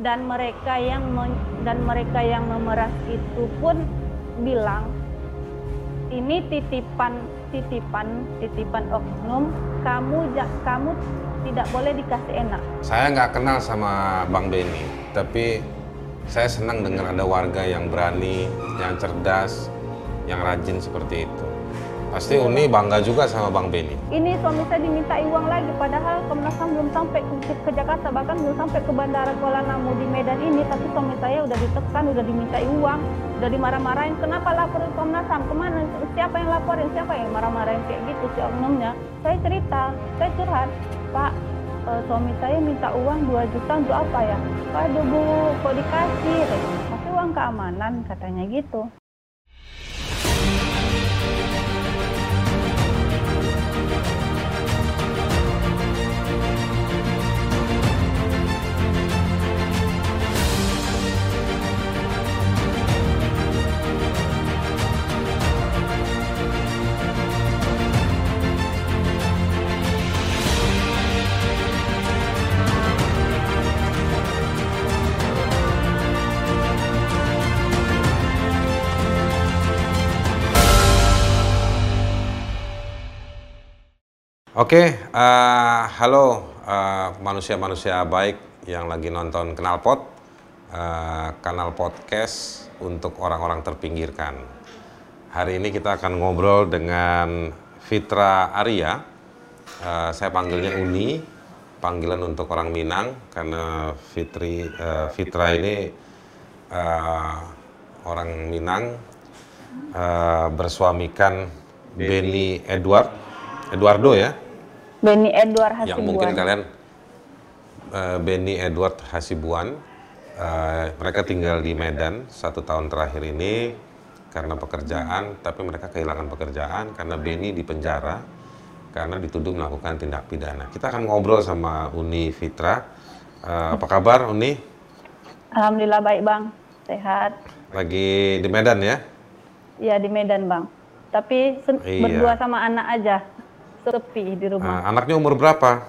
dan 0.00 0.24
mereka 0.24 0.80
yang 0.80 1.04
dan 1.68 1.84
mereka 1.84 2.24
yang 2.24 2.48
memeras 2.48 2.92
itu 3.12 3.44
pun 3.60 3.84
bilang 4.40 4.88
ini 6.08 6.40
titipan 6.48 7.20
titipan 7.52 8.24
titipan 8.40 8.88
oknum. 8.88 9.52
Kamu 9.82 10.30
kamu 10.62 10.90
tidak 11.42 11.66
boleh 11.74 11.92
dikasih 11.98 12.34
enak. 12.46 12.62
Saya 12.86 13.10
nggak 13.10 13.34
kenal 13.34 13.58
sama 13.58 14.22
bang 14.30 14.46
Beni 14.48 14.84
tapi 15.12 15.60
saya 16.24 16.48
senang 16.48 16.80
dengar 16.80 17.12
ada 17.12 17.26
warga 17.26 17.66
yang 17.66 17.90
berani 17.92 18.48
yang 18.80 18.96
cerdas 18.96 19.68
yang 20.24 20.40
rajin 20.40 20.78
seperti 20.78 21.26
itu 21.26 21.51
Pasti 22.12 22.36
Uni 22.36 22.68
bangga 22.68 23.00
juga 23.00 23.24
sama 23.24 23.48
Bang 23.48 23.72
Beni. 23.72 23.96
Ini 24.12 24.36
suami 24.44 24.60
saya 24.68 24.84
diminta 24.84 25.16
uang 25.16 25.48
lagi, 25.48 25.72
padahal 25.80 26.20
Komnas 26.28 26.52
HAM 26.60 26.76
belum 26.76 26.88
sampai 26.92 27.24
ke, 27.24 27.70
Jakarta, 27.72 28.12
bahkan 28.12 28.36
belum 28.36 28.52
sampai 28.52 28.84
ke 28.84 28.92
Bandara 28.92 29.32
Kuala 29.40 29.64
Namu 29.64 29.96
di 29.96 30.04
Medan 30.12 30.36
ini, 30.44 30.60
tapi 30.68 30.84
suami 30.92 31.16
saya 31.24 31.40
udah 31.48 31.56
ditekan, 31.56 32.04
udah 32.12 32.20
diminta 32.20 32.60
uang, 32.60 33.00
udah 33.40 33.48
dimarah-marahin. 33.48 34.12
Kenapa 34.20 34.52
laporin 34.52 34.92
Komnas 34.92 35.24
HAM? 35.24 35.40
Ke 35.48 35.54
mana? 35.56 35.88
Siapa 36.12 36.36
yang 36.36 36.50
laporin? 36.52 36.88
Siapa 36.92 37.12
yang 37.16 37.32
marah-marahin 37.32 37.80
kayak 37.88 38.04
gitu 38.04 38.24
si 38.36 38.40
oknumnya? 38.44 38.92
Saya 39.24 39.36
cerita, 39.40 39.82
saya 40.20 40.30
curhat, 40.36 40.68
Pak, 41.16 41.32
uh, 41.88 42.00
suami 42.12 42.32
saya 42.44 42.60
minta 42.60 42.92
uang 42.92 43.24
2 43.24 43.52
juta 43.56 43.72
untuk 43.80 43.96
apa 43.96 44.20
ya? 44.20 44.38
Aduh 44.84 45.04
bu, 45.08 45.20
kok 45.64 45.74
dikasih? 45.80 46.40
Kasih 46.92 47.10
uang 47.16 47.32
keamanan 47.32 48.04
katanya 48.04 48.44
gitu. 48.52 48.84
Oke, 84.62 84.94
uh, 84.94 85.82
halo 85.98 86.54
manusia 87.18 87.58
manusia-manusia 87.58 88.06
baik 88.06 88.62
yang 88.70 88.86
lagi 88.86 89.10
nonton 89.10 89.58
Kenalpot, 89.58 90.06
uh, 90.70 91.34
kanal 91.42 91.74
podcast 91.74 92.70
untuk 92.78 93.18
orang-orang 93.18 93.66
terpinggirkan. 93.66 94.38
Hari 95.34 95.58
ini 95.58 95.74
kita 95.74 95.98
akan 95.98 96.14
ngobrol 96.14 96.70
dengan 96.70 97.50
Fitra 97.82 98.54
Arya. 98.54 99.02
Uh, 99.82 100.14
saya 100.14 100.30
panggilnya 100.30 100.78
Uni, 100.78 101.18
panggilan 101.82 102.22
untuk 102.22 102.46
orang 102.54 102.70
Minang 102.70 103.18
karena 103.34 103.90
Fitri 104.14 104.62
uh, 104.62 105.10
Fitra 105.10 105.58
ini 105.58 105.90
uh, 106.70 107.38
orang 108.06 108.46
Minang 108.46 108.94
uh, 109.90 110.46
bersuamikan 110.54 111.50
Benny 111.98 112.62
Edward 112.62 113.10
Eduardo 113.74 114.14
ya 114.14 114.51
Benny 115.02 115.34
Edward 115.34 115.74
Hasibuan. 115.74 115.98
Yang 115.98 116.06
mungkin 116.06 116.30
kalian 116.38 116.60
uh, 117.90 118.18
Benny 118.22 118.54
Edward 118.54 119.02
Hasibuan, 119.10 119.74
uh, 120.38 120.94
mereka 120.94 121.26
tinggal 121.26 121.58
di 121.58 121.74
Medan 121.74 122.30
satu 122.30 122.62
tahun 122.62 122.86
terakhir 122.86 123.26
ini 123.26 123.74
karena 124.30 124.54
pekerjaan, 124.54 125.42
tapi 125.42 125.60
mereka 125.66 125.90
kehilangan 125.90 126.30
pekerjaan 126.30 126.94
karena 126.94 127.18
Benny 127.18 127.50
di 127.50 127.66
penjara 127.66 128.22
karena 128.94 129.18
dituduh 129.18 129.50
melakukan 129.50 129.98
tindak 129.98 130.30
pidana. 130.30 130.70
Kita 130.70 130.94
akan 130.94 131.10
ngobrol 131.10 131.42
sama 131.42 131.90
Uni 131.98 132.30
Fitra. 132.30 133.02
Uh, 133.42 133.74
apa 133.74 133.86
kabar 133.90 134.30
Uni? 134.30 134.54
Alhamdulillah 135.50 135.98
baik 135.98 136.22
bang, 136.22 136.42
sehat. 136.86 137.42
Lagi 137.74 138.38
di 138.38 138.48
Medan 138.48 138.78
ya? 138.78 139.02
Iya 139.82 139.98
di 139.98 140.06
Medan 140.06 140.46
bang. 140.46 140.64
Tapi 141.10 141.58
iya. 141.58 142.00
berdua 142.06 142.38
sama 142.38 142.62
anak 142.62 142.86
aja 143.02 143.20
sepi 143.82 144.38
di 144.38 144.46
rumah. 144.46 144.82
Uh, 144.82 144.94
anaknya 144.94 145.14
umur 145.18 145.34
berapa? 145.34 145.82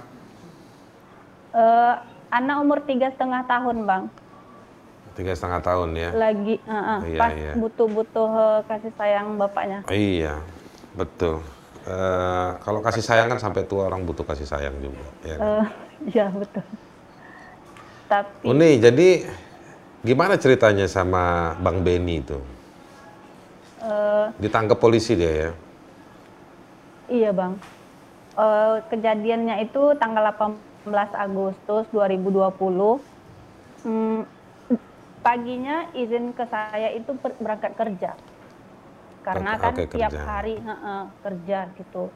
Uh, 1.53 1.95
anak 2.33 2.57
umur 2.65 2.81
tiga 2.81 3.13
setengah 3.13 3.45
tahun 3.45 3.85
bang. 3.85 4.03
Tiga 5.13 5.37
setengah 5.37 5.61
tahun 5.61 5.89
ya? 5.93 6.09
Lagi 6.17 6.57
uh, 6.65 6.73
uh, 6.73 6.99
iya, 7.05 7.19
pas 7.21 7.33
iya. 7.37 7.53
butuh-butuh 7.53 8.29
uh, 8.33 8.59
kasih 8.65 8.93
sayang 8.97 9.37
bapaknya. 9.37 9.85
Iya, 9.93 10.41
betul. 10.97 11.45
Uh, 11.85 12.57
kalau 12.65 12.79
kasih 12.81 13.03
sayang 13.05 13.29
kan 13.29 13.37
sampai 13.37 13.67
tua 13.69 13.85
orang 13.85 14.01
butuh 14.01 14.25
kasih 14.25 14.49
sayang 14.49 14.73
juga. 14.81 15.05
Ya, 15.21 15.37
uh, 15.37 15.65
ya 16.09 16.25
betul. 16.33 16.65
Tapi. 18.09 18.41
Uni, 18.49 18.81
jadi 18.81 19.29
gimana 20.01 20.41
ceritanya 20.41 20.89
sama 20.89 21.53
Bang 21.61 21.85
Beni 21.85 22.25
itu? 22.25 22.41
Uh, 23.83 24.33
Ditangkap 24.41 24.81
polisi 24.81 25.13
dia 25.13 25.29
ya? 25.29 25.51
Iya 27.11 27.29
bang 27.35 27.53
uh, 28.37 28.81
kejadiannya 28.89 29.65
itu 29.65 29.93
tanggal 29.97 30.33
18 30.33 30.89
Agustus 31.13 31.85
2020. 31.93 32.99
Hmm, 33.83 34.23
paginya 35.23 35.91
izin 35.95 36.35
ke 36.35 36.45
saya 36.49 36.91
itu 36.93 37.15
berangkat 37.19 37.73
kerja. 37.75 38.11
Karena 39.23 39.55
kan 39.55 39.73
okay, 39.75 39.87
tiap 39.87 40.11
kerja. 40.11 40.27
hari 40.27 40.55
uh, 40.59 40.71
uh, 40.71 41.03
kerja 41.23 41.59
gitu. 41.79 42.11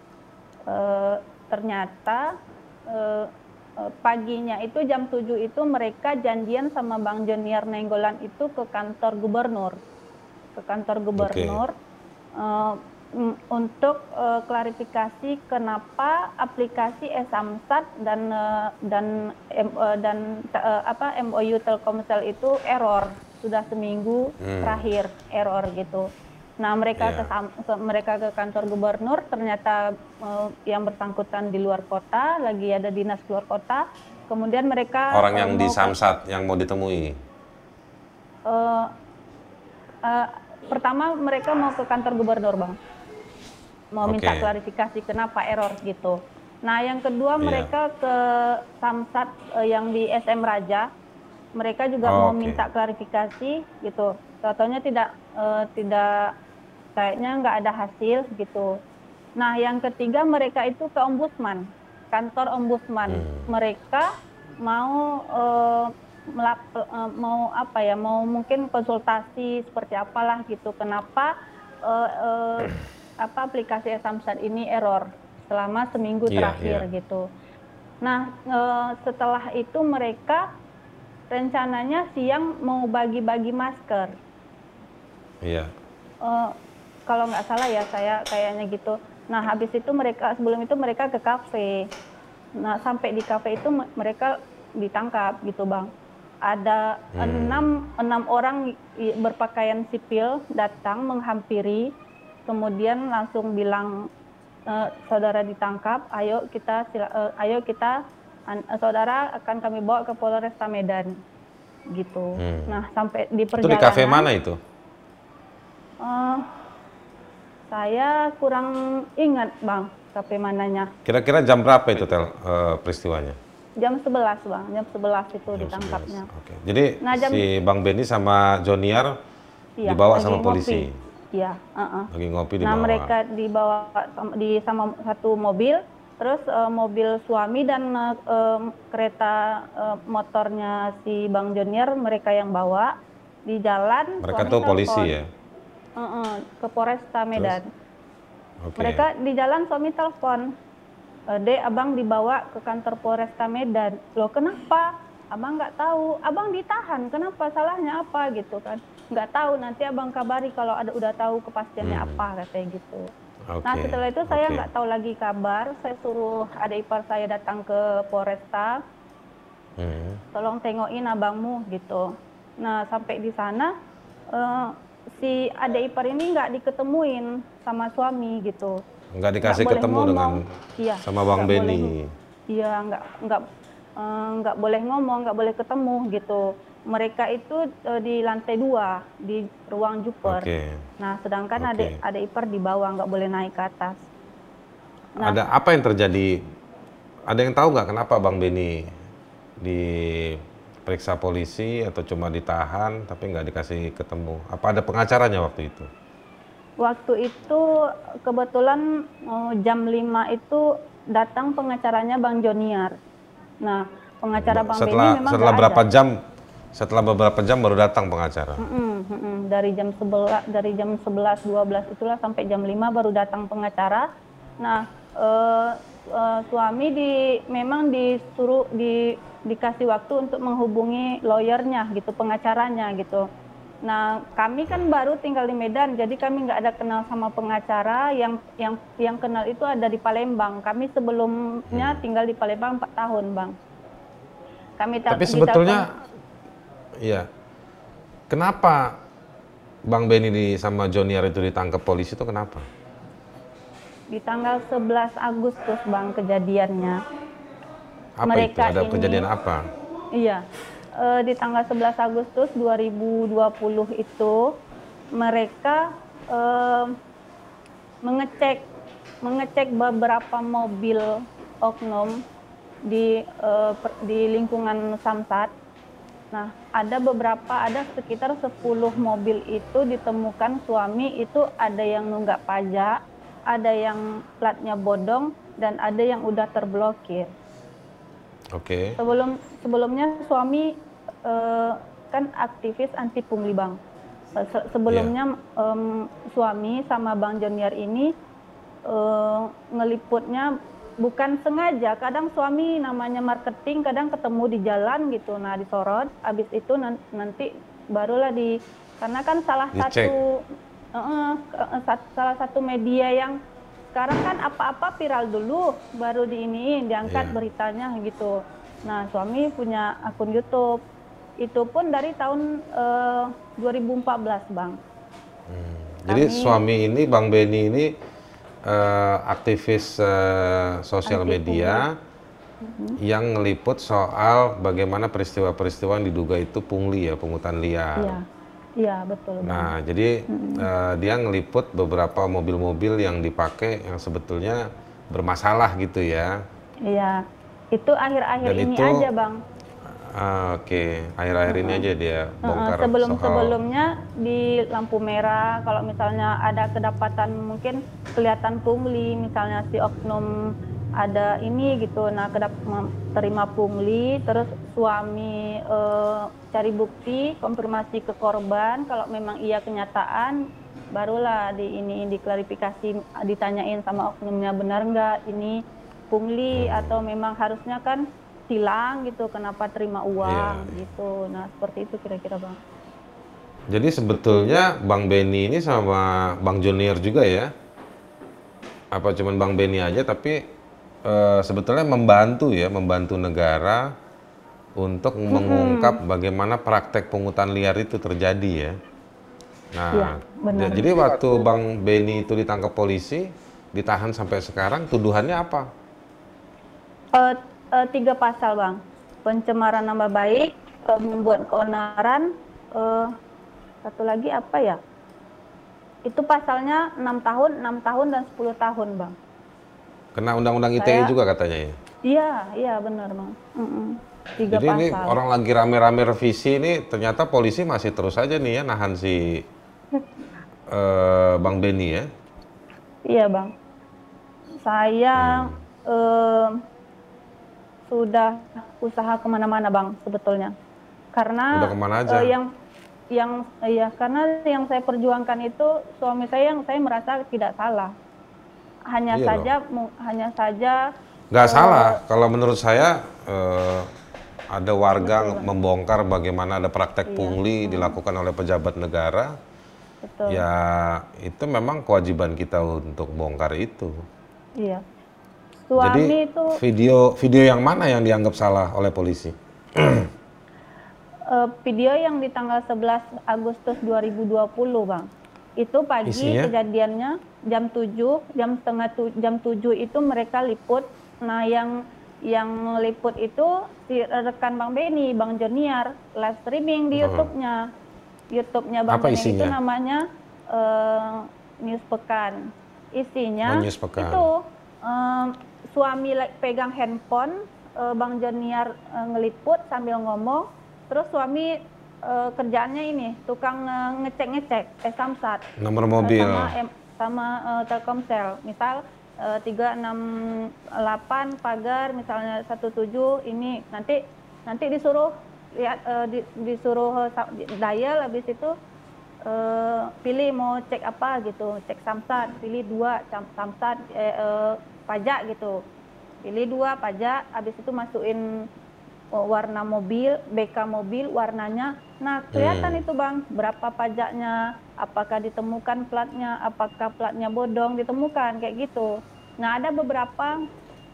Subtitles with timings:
[0.67, 1.16] Uh,
[1.47, 2.35] ternyata
[2.83, 3.25] uh,
[4.03, 9.73] paginya itu jam 7 itu mereka janjian sama Bang Junior Nenggolan itu ke kantor gubernur.
[10.57, 11.69] Ke kantor gubernur.
[11.72, 12.35] Okay.
[12.38, 12.75] Uh,
[13.47, 22.28] untuk uh, klarifikasi kenapa aplikasi Esamsat dan uh, dan uh, dan uh, apa MOU Telkomsel
[22.28, 23.07] itu error
[23.40, 24.62] sudah seminggu hmm.
[24.62, 26.12] terakhir error gitu.
[26.59, 27.47] Nah mereka yeah.
[27.63, 33.24] ke mereka ke kantor gubernur ternyata uh, yang bersangkutan di luar kota lagi ada dinas
[33.31, 33.88] luar kota.
[34.28, 37.16] Kemudian mereka orang yang di Samsat yang mau ditemui.
[38.44, 38.91] Uh,
[40.03, 40.28] uh,
[40.68, 42.96] pertama mereka mau ke kantor gubernur bang
[43.91, 44.13] mau okay.
[44.19, 46.19] minta klarifikasi kenapa error gitu.
[46.61, 47.43] Nah, yang kedua yeah.
[47.43, 48.15] mereka ke
[48.81, 50.89] Samsat uh, yang di SM Raja,
[51.53, 52.39] mereka juga oh, mau okay.
[52.41, 53.51] minta klarifikasi
[53.85, 54.07] gitu.
[54.41, 56.37] Contohnya tidak uh, tidak
[56.97, 58.81] kayaknya nggak ada hasil gitu.
[59.37, 61.69] Nah, yang ketiga mereka itu ke ombudsman,
[62.09, 63.13] kantor ombudsman.
[63.13, 63.53] Hmm.
[63.53, 64.17] Mereka
[64.57, 65.85] mau uh,
[66.33, 70.73] melap, uh, mau apa ya, mau mungkin konsultasi seperti apalah gitu.
[70.73, 71.38] Kenapa
[71.85, 72.59] uh, uh,
[73.17, 75.09] apa aplikasi Samsat ini error
[75.49, 76.93] selama seminggu yeah, terakhir yeah.
[77.01, 77.21] gitu.
[77.99, 78.59] Nah e,
[79.01, 80.53] setelah itu mereka
[81.27, 84.13] rencananya siang mau bagi-bagi masker.
[85.41, 85.65] Iya.
[85.65, 85.67] Yeah.
[86.21, 86.29] E,
[87.09, 89.01] kalau nggak salah ya saya kayaknya gitu.
[89.27, 91.89] Nah habis itu mereka sebelum itu mereka ke kafe.
[92.53, 94.37] Nah sampai di kafe itu mereka
[94.77, 95.89] ditangkap gitu bang.
[96.37, 97.49] Ada hmm.
[97.49, 97.65] enam
[97.97, 98.77] enam orang
[99.17, 101.89] berpakaian sipil datang menghampiri
[102.47, 104.07] kemudian langsung bilang
[104.63, 104.73] e,
[105.05, 108.07] saudara ditangkap, ayo kita sila, e, ayo kita
[108.44, 111.11] an, e, saudara akan kami bawa ke Polresta Medan.
[111.88, 112.35] gitu.
[112.35, 112.63] Hmm.
[112.65, 113.71] Nah sampai di Itu perjalanan.
[113.73, 114.59] di kafe mana itu?
[115.97, 116.38] eh,
[117.65, 118.67] saya kurang
[119.15, 120.91] ingat bang kafe mananya.
[121.01, 123.31] Kira-kira jam berapa itu tel eh, peristiwanya?
[123.73, 124.11] Jam 11
[124.43, 126.21] bang, jam 11 itu Jam ditangkapnya.
[126.25, 126.38] 11.
[126.38, 126.53] Oke.
[126.65, 129.21] Jadi Nah, jam- si Bang Benny sama Joniar
[129.77, 130.89] Iya, dibawa sama ngopi.
[131.38, 131.44] Polisi.
[131.44, 131.54] Iya.
[131.78, 132.06] uh-uh.
[132.13, 132.81] Lagi ngopi Nah dibawa.
[132.81, 133.78] mereka dibawa
[134.36, 135.75] di sama satu mobil,
[136.18, 137.94] terus eh, mobil suami dan
[138.25, 139.36] em, kereta
[139.78, 142.98] eh, motornya si Bang Junior mereka yang bawa
[143.45, 144.25] di jalan.
[144.25, 145.24] Mereka tuh polisi ya.
[145.98, 147.66] Uh-uh, ke Polresta Medan.
[148.62, 148.78] Oke.
[148.78, 150.54] Mereka di jalan suami telepon,
[151.25, 153.98] Dek, abang dibawa ke kantor Polresta Medan.
[154.13, 154.94] Loh kenapa?
[155.34, 156.22] Abang nggak tahu.
[156.22, 157.10] Abang ditahan.
[157.10, 157.50] Kenapa?
[157.50, 158.78] Salahnya apa gitu kan?
[159.07, 159.51] Nggak tahu.
[159.57, 162.07] Nanti abang kabari kalau ada udah tahu kepastiannya Hmm.
[162.12, 163.01] apa katanya gitu.
[163.48, 163.63] Oke.
[163.63, 165.65] Nah setelah itu saya nggak tahu lagi kabar.
[165.80, 167.80] Saya suruh adik ipar saya datang ke
[168.12, 168.83] Polresta.
[169.80, 170.19] Hmm.
[170.33, 172.18] Tolong tengokin abangmu gitu.
[172.59, 173.71] Nah sampai di sana
[174.27, 174.68] eh,
[175.19, 178.83] si adik ipar ini nggak diketemuin sama suami gitu.
[179.15, 180.07] Nggak dikasih boleh ketemu ngomong.
[180.12, 180.31] dengan
[180.75, 182.03] Iya, sama Bang Benny.
[182.48, 183.42] Iya, nggak nggak
[183.95, 186.44] eh, nggak boleh ngomong, nggak boleh ketemu gitu.
[186.88, 190.39] Mereka itu eh, di lantai dua di ruang juper.
[190.39, 190.62] Oke.
[191.04, 191.72] Nah, sedangkan Oke.
[191.75, 193.98] adik adik ipar di bawah nggak boleh naik ke atas.
[195.19, 195.36] Nah.
[195.36, 196.39] Ada apa yang terjadi?
[197.28, 198.88] Ada yang tahu nggak kenapa Bang Benny
[199.60, 204.39] diperiksa polisi atau cuma ditahan tapi nggak dikasih ketemu?
[204.48, 205.86] Apa ada pengacaranya waktu itu?
[206.80, 207.62] Waktu itu
[208.24, 210.62] kebetulan eh, jam 5 itu
[211.10, 212.95] datang pengacaranya Bang Joniar.
[213.57, 213.89] Nah,
[214.22, 215.92] pengacara Bang setelah Benny memang setelah berapa ada.
[215.92, 216.07] jam?
[216.77, 218.53] Setelah beberapa jam baru datang pengacara.
[218.53, 219.38] Mm-mm, mm-mm.
[219.50, 224.13] Dari jam 11 dari jam 11 12 itulah sampai jam 5 baru datang pengacara.
[224.62, 224.85] Nah,
[225.18, 225.71] eh,
[226.13, 227.12] eh, suami di
[227.50, 233.25] memang disuruh di dikasih waktu untuk menghubungi lawyernya gitu, pengacaranya gitu.
[233.81, 238.38] Nah, kami kan baru tinggal di Medan, jadi kami nggak ada kenal sama pengacara yang
[238.62, 240.62] yang yang kenal itu ada di Palembang.
[240.62, 243.51] Kami sebelumnya tinggal di Palembang 4 tahun, Bang.
[244.77, 246.06] Kami Tapi sebetulnya,
[246.99, 247.29] iya.
[248.27, 248.99] Kenapa
[249.81, 252.59] Bang Benny di sama Joniar itu ditangkap polisi itu kenapa?
[254.07, 256.95] Di tanggal 11 Agustus Bang kejadiannya.
[258.17, 258.71] Apa Mereka itu?
[258.73, 259.55] Ada ini- kejadian apa?
[260.11, 260.38] Iya.
[260.97, 264.35] Eh, di tanggal 11 Agustus 2020 itu
[265.07, 265.93] mereka
[266.27, 266.85] eh,
[268.01, 268.59] mengecek
[269.17, 271.00] mengecek beberapa mobil
[271.59, 272.19] oknum
[272.83, 275.47] di eh, per- di lingkungan Samsat.
[276.27, 283.00] Nah, ada beberapa ada sekitar 10 mobil itu ditemukan suami itu ada yang nunggak pajak,
[283.47, 287.31] ada yang platnya bodong dan ada yang udah terblokir.
[288.51, 288.95] Oke.
[289.00, 290.75] Sebelum sebelumnya suami
[291.24, 291.71] eh,
[292.12, 293.79] kan aktivis anti pungli bang.
[294.35, 295.24] Se- se- sebelumnya
[295.56, 298.12] em, suami sama bang Joniar ini
[298.83, 299.41] eh,
[299.71, 300.59] ngeliputnya
[300.97, 301.95] bukan sengaja.
[301.95, 305.38] Kadang suami namanya marketing, kadang ketemu di jalan gitu.
[305.38, 306.09] Nah disorot.
[306.21, 307.53] Abis itu nan- nanti
[307.88, 308.57] barulah di
[308.97, 310.09] karena kan salah Dicek.
[310.09, 310.17] satu
[311.47, 313.38] ke- sat- salah satu media yang
[313.88, 315.61] sekarang kan apa-apa viral dulu
[315.94, 317.33] baru di ini diangkat Iya.
[317.33, 318.41] beritanya gitu.
[318.83, 320.81] Nah suami punya akun YouTube
[321.38, 323.23] itu pun dari tahun eh,
[323.57, 324.74] 2014 bang.
[325.48, 325.75] Hmm.
[326.03, 327.86] Jadi Kami- suami ini Bang Benny ini
[328.67, 331.95] eh, aktivis eh, sosial media
[332.97, 338.01] yang ngeliput soal bagaimana peristiwa-peristiwa yang diduga itu pungli ya, pungutan liar.
[338.01, 338.17] Iya,
[338.75, 339.38] iya betul.
[339.45, 340.25] Nah, jadi
[340.57, 344.74] eh, dia ngeliput beberapa mobil-mobil yang dipakai yang sebetulnya
[345.13, 346.41] bermasalah gitu ya.
[346.81, 347.24] Iya,
[347.71, 349.33] itu akhir-akhir ini itu aja bang.
[350.17, 353.83] Ah, Oke, akhir-akhir ini aja dia bongkar sebelum soal sebelumnya
[354.17, 357.86] di lampu merah kalau misalnya ada kedapatan mungkin
[358.17, 360.57] kelihatan pungli misalnya si oknum
[360.89, 362.57] ada ini gitu nah kedap
[363.13, 370.50] terima pungli terus suami eh, cari bukti konfirmasi ke korban kalau memang iya kenyataan
[370.89, 372.88] barulah di ini diklarifikasi
[373.29, 375.62] ditanyain sama oknumnya benar nggak ini
[376.09, 376.71] pungli?
[376.71, 378.07] Atau memang harusnya kan
[378.48, 380.80] hilang gitu kenapa terima uang Iya.
[380.88, 382.56] gitu nah seperti itu kira-kira bang
[383.68, 387.51] Jadi sebetulnya Bang Benny ini sama Bang Junior juga ya?
[388.88, 390.39] Apa cuman Bang Benny aja tapi
[391.04, 393.92] eh, sebetulnya membantu ya, membantu negara
[394.77, 398.74] untuk mengungkap bagaimana praktek pungutan liar itu terjadi ya.
[399.75, 400.62] Nah, Iya, benar.
[400.63, 403.27] ja- jadi waktu Bang Benny itu ditangkap polisi,
[403.75, 405.62] ditahan sampai sekarang, tuduhannya apa?
[407.13, 407.34] Eh,
[407.74, 408.75] eh, tiga pasal bang.
[409.25, 410.55] Pencemaran nama baik
[410.88, 412.31] uh, membuat keonaran
[412.71, 413.12] uh,
[413.83, 414.77] satu lagi apa ya?
[416.07, 419.13] Itu pasalnya enam tahun enam tahun dan 10 tahun bang.
[420.15, 421.74] Kena undang-undang ITE Saya, juga katanya ya?
[422.07, 423.31] Iya iya benar bang.
[423.59, 423.88] Mm -mm.
[424.36, 424.79] Tiga Jadi pasal.
[424.79, 429.43] ini orang lagi rame-rame revisi ini ternyata polisi masih terus aja nih ya nahan si
[430.71, 432.03] uh, Bang Beni ya?
[433.07, 433.50] Iya bang.
[434.59, 435.88] Saya hmm.
[435.88, 436.50] uh,
[437.88, 438.39] sudah
[438.84, 440.51] usaha ke mana-mana bang sebetulnya
[441.15, 442.22] karena Udah ke mana aja?
[442.22, 442.44] Uh, yang
[443.08, 443.32] yang
[443.63, 445.67] ya karena yang saya perjuangkan itu
[445.98, 447.96] suami saya yang saya merasa tidak salah
[448.84, 450.91] hanya iya saja mu, hanya saja
[451.32, 453.82] nggak uh, salah kalau menurut saya uh,
[454.48, 457.15] ada warga betul, membongkar bagaimana ada praktek iya.
[457.15, 457.72] pungli hmm.
[457.75, 459.36] dilakukan oleh pejabat negara
[460.03, 460.27] betul.
[460.32, 460.51] ya
[461.24, 463.91] itu memang kewajiban kita untuk bongkar itu
[464.56, 464.84] iya
[465.67, 469.36] Suami Jadi itu video video yang mana yang dianggap salah oleh polisi?
[469.75, 474.47] uh, video yang di tanggal 11 Agustus 2020,
[474.88, 475.12] Bang.
[475.59, 476.47] Itu pagi Isinya?
[476.47, 477.12] kejadiannya
[477.51, 478.00] jam 7,
[478.39, 480.88] jam setengah tu, jam 7 itu mereka liput.
[481.19, 481.83] Nah, yang
[482.24, 487.03] yang liput itu si rekan Bang Beni, Bang Joniar, live streaming di hmm.
[487.12, 487.55] YouTube-nya.
[488.31, 489.36] YouTube-nya Bang Apa Beni isinya?
[489.36, 490.00] itu namanya
[490.47, 491.27] uh,
[491.59, 492.55] News Pekan.
[492.95, 494.07] Isinya oh, News Pekan.
[494.07, 494.27] itu
[494.79, 495.27] um,
[495.73, 497.45] suami pegang handphone,
[497.77, 500.47] uh, Bang Joniar uh, ngeliput sambil ngomong,
[500.89, 501.61] terus suami
[502.01, 505.41] uh, kerjaannya ini tukang uh, ngecek-ngecek eh samsat.
[505.61, 506.25] Nomor mobil.
[506.25, 508.41] Uh, sama sama uh, Telkomsel.
[508.41, 508.81] Misal
[509.21, 514.01] uh, 368 pagar misalnya 17 ini nanti
[514.45, 515.11] nanti disuruh
[515.57, 518.55] lihat uh, di, disuruh uh, dial habis itu
[519.25, 524.55] uh, pilih mau cek apa gitu cek samsat pilih dua samsat eh, uh,
[524.88, 525.62] pajak gitu.
[526.25, 528.50] Pilih dua pajak habis itu masukin
[529.13, 531.77] oh, warna mobil BK mobil warnanya.
[532.00, 532.82] Nah kelihatan hmm.
[532.82, 539.03] itu bang berapa pajaknya apakah ditemukan platnya apakah platnya bodong ditemukan kayak gitu.
[539.38, 540.48] Nah ada beberapa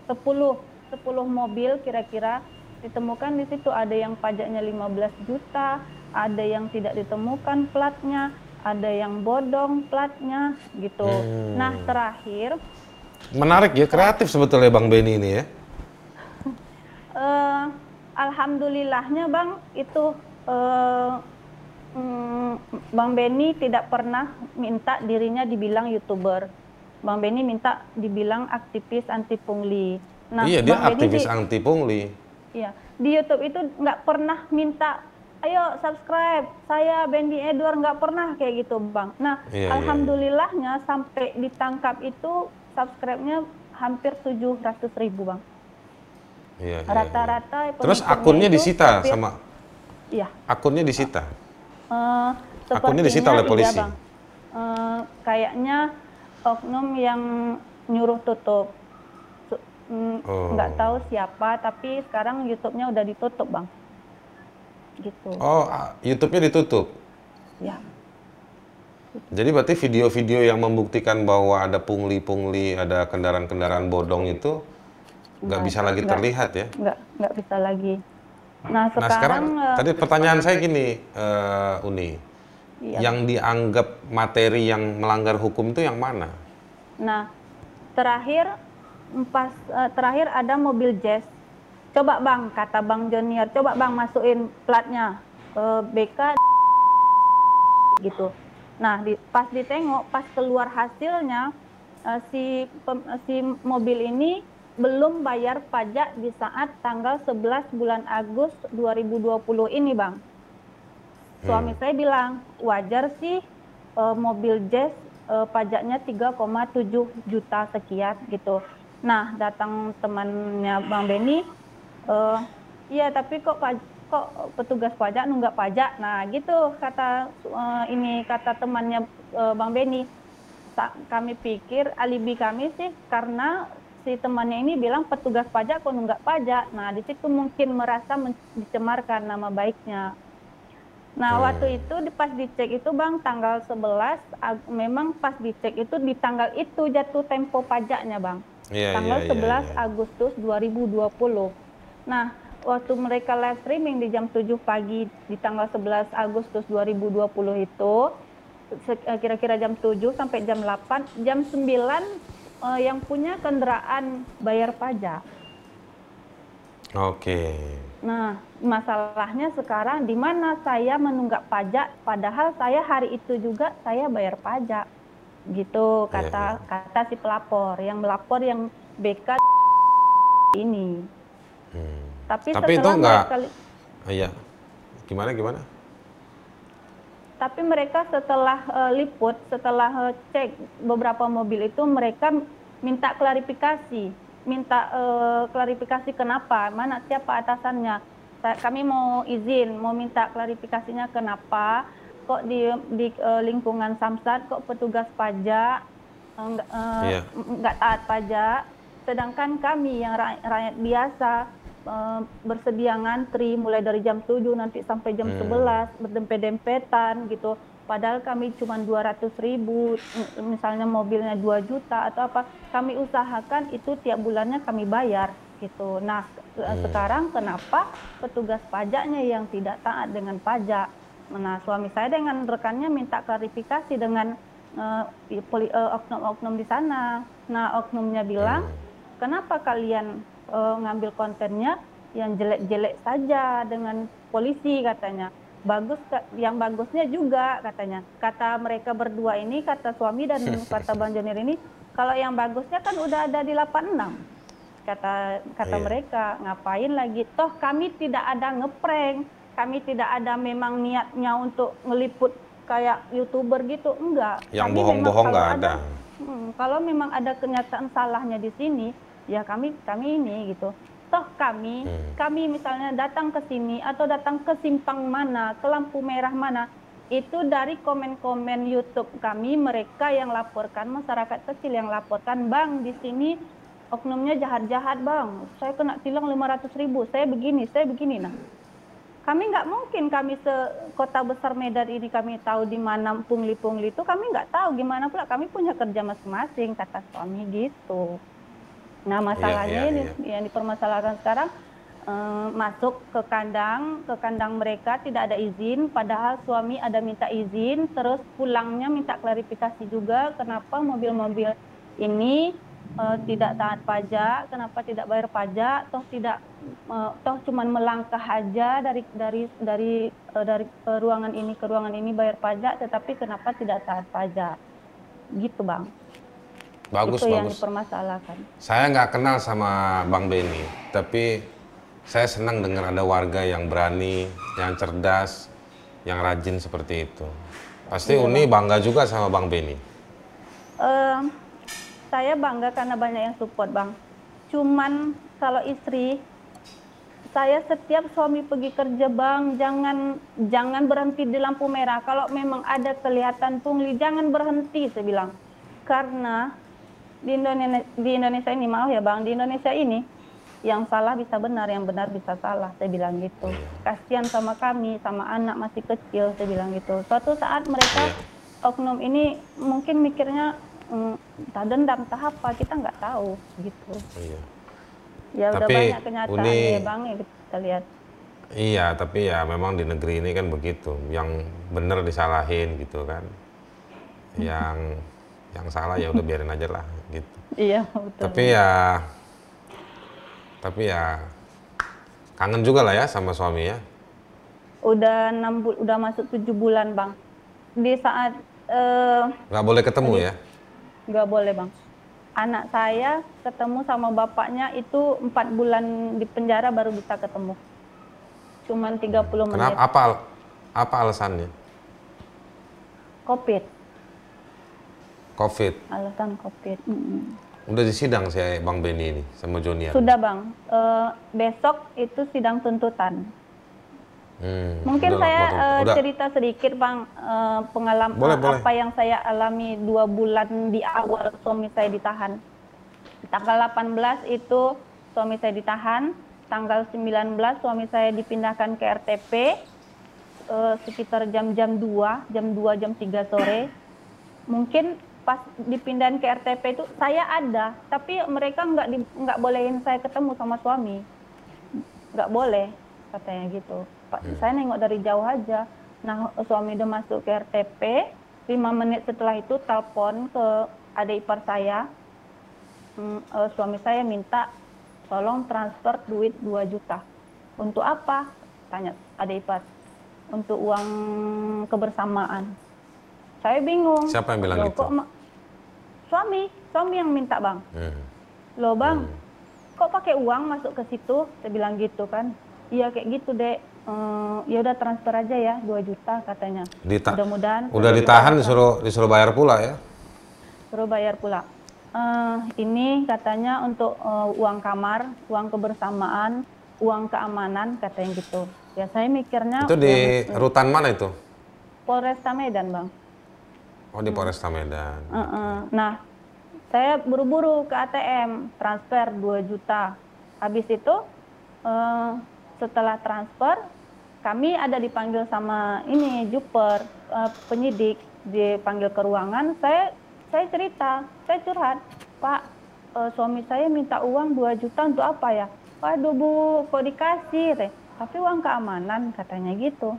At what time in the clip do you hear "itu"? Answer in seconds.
19.73-20.13, 33.45-33.59, 42.05-42.47, 74.25-74.65, 85.77-85.85, 141.77-141.93, 142.81-142.89, 145.77-145.95, 146.57-146.89, 157.67-157.95, 173.17-173.41, 182.73-182.89, 191.67-191.83, 223.69-223.99, 277.13-277.37, 293.95-294.03, 327.25-327.33, 337.09-337.25, 404.73-405.19, 421.95-422.21, 434.27-434.75, 446.75-446.83, 459.39-459.55, 499.67-499.77, 500.89-501.11, 510.65-510.95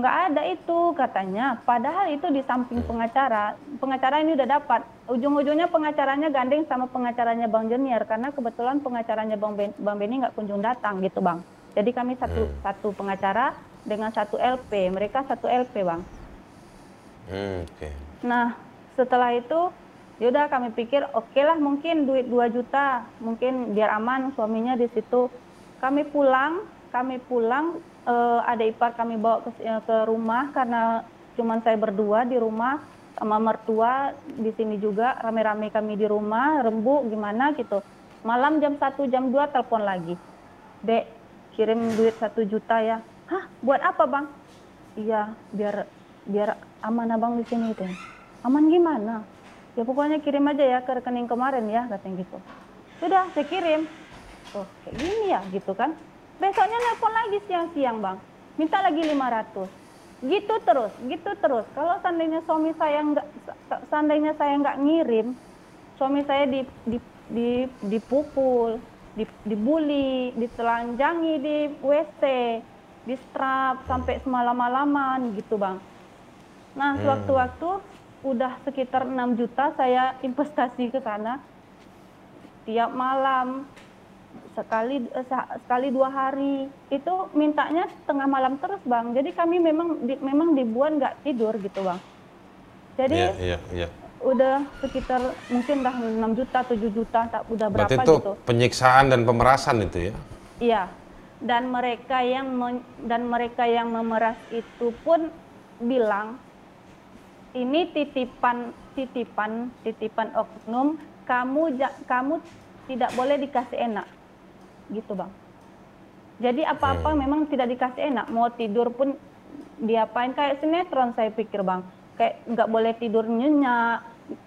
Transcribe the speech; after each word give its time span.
nggak 0.00 0.16
ada 0.32 0.42
itu 0.48 0.78
katanya. 0.96 1.60
Padahal 1.62 2.08
itu 2.10 2.26
di 2.32 2.40
samping 2.48 2.80
pengacara, 2.82 3.54
pengacara 3.78 4.24
ini 4.24 4.32
udah 4.34 4.48
dapat. 4.48 4.80
Ujung-ujungnya 5.12 5.68
pengacaranya 5.68 6.32
gandeng 6.32 6.64
sama 6.66 6.88
pengacaranya 6.88 7.46
Bang 7.46 7.68
Jenier 7.68 8.02
karena 8.08 8.32
kebetulan 8.32 8.80
pengacaranya 8.80 9.36
Bang 9.36 9.54
ben, 9.54 9.76
Bang 9.76 10.00
Beni 10.00 10.24
nggak 10.24 10.34
kunjung 10.34 10.64
datang 10.64 11.04
gitu 11.04 11.20
Bang. 11.20 11.44
Jadi 11.76 11.90
kami 11.92 12.16
satu 12.16 12.48
satu 12.64 12.90
pengacara 12.96 13.54
dengan 13.84 14.10
satu 14.10 14.40
LP, 14.40 14.90
mereka 14.90 15.22
satu 15.28 15.46
LP 15.46 15.84
Bang. 15.84 16.02
Hmm, 17.30 17.62
Oke. 17.68 17.90
Nah, 18.26 18.56
setelah 18.98 19.36
itu 19.36 19.70
yaudah 20.20 20.52
kami 20.52 20.74
pikir 20.76 21.00
oke 21.16 21.40
lah 21.40 21.56
mungkin 21.56 22.04
duit 22.04 22.28
2 22.28 22.52
juta, 22.52 23.06
mungkin 23.22 23.72
biar 23.72 23.96
aman 23.96 24.34
suaminya 24.34 24.76
di 24.76 24.90
situ. 24.92 25.30
Kami 25.80 26.04
pulang, 26.12 26.66
kami 26.92 27.16
pulang 27.24 27.80
eh, 28.10 28.40
ada 28.42 28.64
ipar 28.66 28.98
kami 28.98 29.14
bawa 29.16 29.46
ke, 29.46 29.50
eh, 29.62 29.80
ke 29.86 29.96
rumah 30.10 30.50
karena 30.50 31.06
cuman 31.38 31.62
saya 31.62 31.78
berdua 31.78 32.26
di 32.26 32.36
rumah 32.36 32.82
sama 33.14 33.38
mertua 33.38 34.16
di 34.26 34.50
sini 34.58 34.76
juga. 34.82 35.14
Rame-rame 35.22 35.70
kami 35.70 35.94
di 35.94 36.06
rumah 36.10 36.64
rembu 36.66 37.06
gimana 37.06 37.54
gitu. 37.54 37.78
Malam 38.26 38.58
jam 38.60 38.76
1 38.76 39.08
jam 39.08 39.32
2 39.32 39.52
telepon 39.54 39.82
lagi. 39.86 40.14
Dek 40.82 41.04
kirim 41.54 41.94
duit 41.94 42.16
satu 42.18 42.44
juta 42.44 42.82
ya. 42.82 42.98
Hah 43.30 43.44
buat 43.62 43.80
apa 43.80 44.04
bang? 44.10 44.26
Iya 44.98 45.38
biar 45.54 45.86
biar 46.26 46.58
aman 46.82 47.14
abang 47.14 47.38
di 47.38 47.44
sini 47.46 47.72
itu. 47.72 47.86
Aman 48.44 48.68
gimana? 48.68 49.24
Ya 49.78 49.86
pokoknya 49.86 50.18
kirim 50.20 50.50
aja 50.50 50.64
ya 50.66 50.78
ke 50.82 50.90
rekening 50.98 51.30
kemarin 51.30 51.68
ya 51.70 51.86
katanya 51.86 52.26
gitu. 52.26 52.38
Sudah 52.98 53.30
saya 53.32 53.46
kirim. 53.46 53.86
Oh 54.50 54.66
kayak 54.82 54.96
gini 54.98 55.26
ya 55.30 55.40
gitu 55.54 55.72
kan 55.78 55.94
besoknya 56.40 56.78
nelpon 56.80 57.12
lagi 57.12 57.38
siang-siang 57.44 57.98
bang. 58.00 58.18
Minta 58.56 58.80
lagi 58.80 59.04
500 59.04 59.68
gitu 60.20 60.54
terus 60.64 60.92
gitu 61.08 61.30
terus. 61.40 61.64
Kalau 61.72 61.96
seandainya 62.00 62.40
suami 62.44 62.72
saya 62.76 63.00
nggak 63.00 63.26
seandainya 63.88 64.32
saya 64.36 64.56
nggak 64.60 64.78
ngirim 64.80 65.32
suami 65.96 66.24
saya 66.24 66.48
di, 66.48 66.64
di, 66.88 66.98
di, 67.28 67.50
dipukul 67.84 68.80
di, 69.12 69.24
dibully 69.44 70.32
ditelanjangi 70.32 71.34
di 71.44 71.56
WC 71.84 72.22
di 73.04 73.14
strap 73.28 73.84
sampai 73.84 74.20
semalam-malaman 74.24 75.36
gitu 75.36 75.60
bang. 75.60 75.76
Nah 76.76 76.96
sewaktu-waktu 77.00 77.70
udah 78.20 78.60
sekitar 78.68 79.08
6 79.08 79.40
juta 79.40 79.72
saya 79.76 80.16
investasi 80.20 80.92
ke 80.92 81.00
sana. 81.00 81.40
Tiap 82.68 82.92
malam 82.92 83.64
sekali 84.52 85.06
eh, 85.06 85.24
se- 85.24 85.50
sekali 85.64 85.88
dua 85.88 86.08
hari. 86.08 86.66
Itu 86.88 87.30
mintanya 87.32 87.86
tengah 88.04 88.26
malam 88.26 88.58
terus 88.58 88.82
bang. 88.82 89.14
Jadi 89.14 89.30
kami 89.32 89.56
memang 89.58 90.02
di, 90.02 90.14
memang 90.16 90.54
dibuat 90.54 90.96
nggak 90.96 91.14
tidur 91.22 91.54
gitu 91.56 91.80
bang. 91.82 92.00
Jadi 92.98 93.16
Iya, 93.16 93.32
iya, 93.38 93.58
iya. 93.72 93.88
udah 94.20 94.60
sekitar 94.84 95.20
mungkin 95.48 95.80
dah 95.80 95.94
6 95.96 96.36
juta 96.36 96.58
7 96.60 96.76
juta 96.92 97.20
tak 97.26 97.42
udah 97.48 97.72
berapa 97.72 97.88
Berarti 97.88 98.04
itu 98.04 98.14
gitu. 98.20 98.32
penyiksaan 98.44 99.08
dan 99.08 99.24
pemerasan 99.24 99.80
itu 99.80 100.10
ya? 100.10 100.14
iya. 100.60 100.82
Dan 101.40 101.72
mereka 101.72 102.20
yang 102.20 102.52
men- 102.52 102.84
dan 103.00 103.24
mereka 103.24 103.64
yang 103.64 103.88
memeras 103.88 104.36
itu 104.52 104.92
pun 105.00 105.32
bilang 105.80 106.36
ini 107.56 107.88
titipan 107.90 108.76
titipan 108.92 109.72
titipan 109.80 110.28
oknum. 110.36 111.00
Kamu 111.24 111.78
kamu 112.04 112.42
tidak 112.84 113.14
boleh 113.14 113.38
dikasih 113.38 113.78
enak 113.78 114.19
gitu 114.92 115.16
bang 115.16 115.30
jadi 116.40 116.72
apa-apa 116.72 117.12
memang 117.14 117.46
tidak 117.46 117.68
dikasih 117.70 118.10
enak 118.10 118.26
mau 118.32 118.48
tidur 118.52 118.90
pun 118.92 119.14
diapain 119.80 120.32
kayak 120.36 120.60
sinetron 120.60 121.12
saya 121.16 121.32
pikir 121.32 121.64
bang 121.64 121.84
kayak 122.16 122.42
nggak 122.48 122.68
boleh 122.68 122.92
tidur 122.96 123.24
nyenyak 123.24 124.04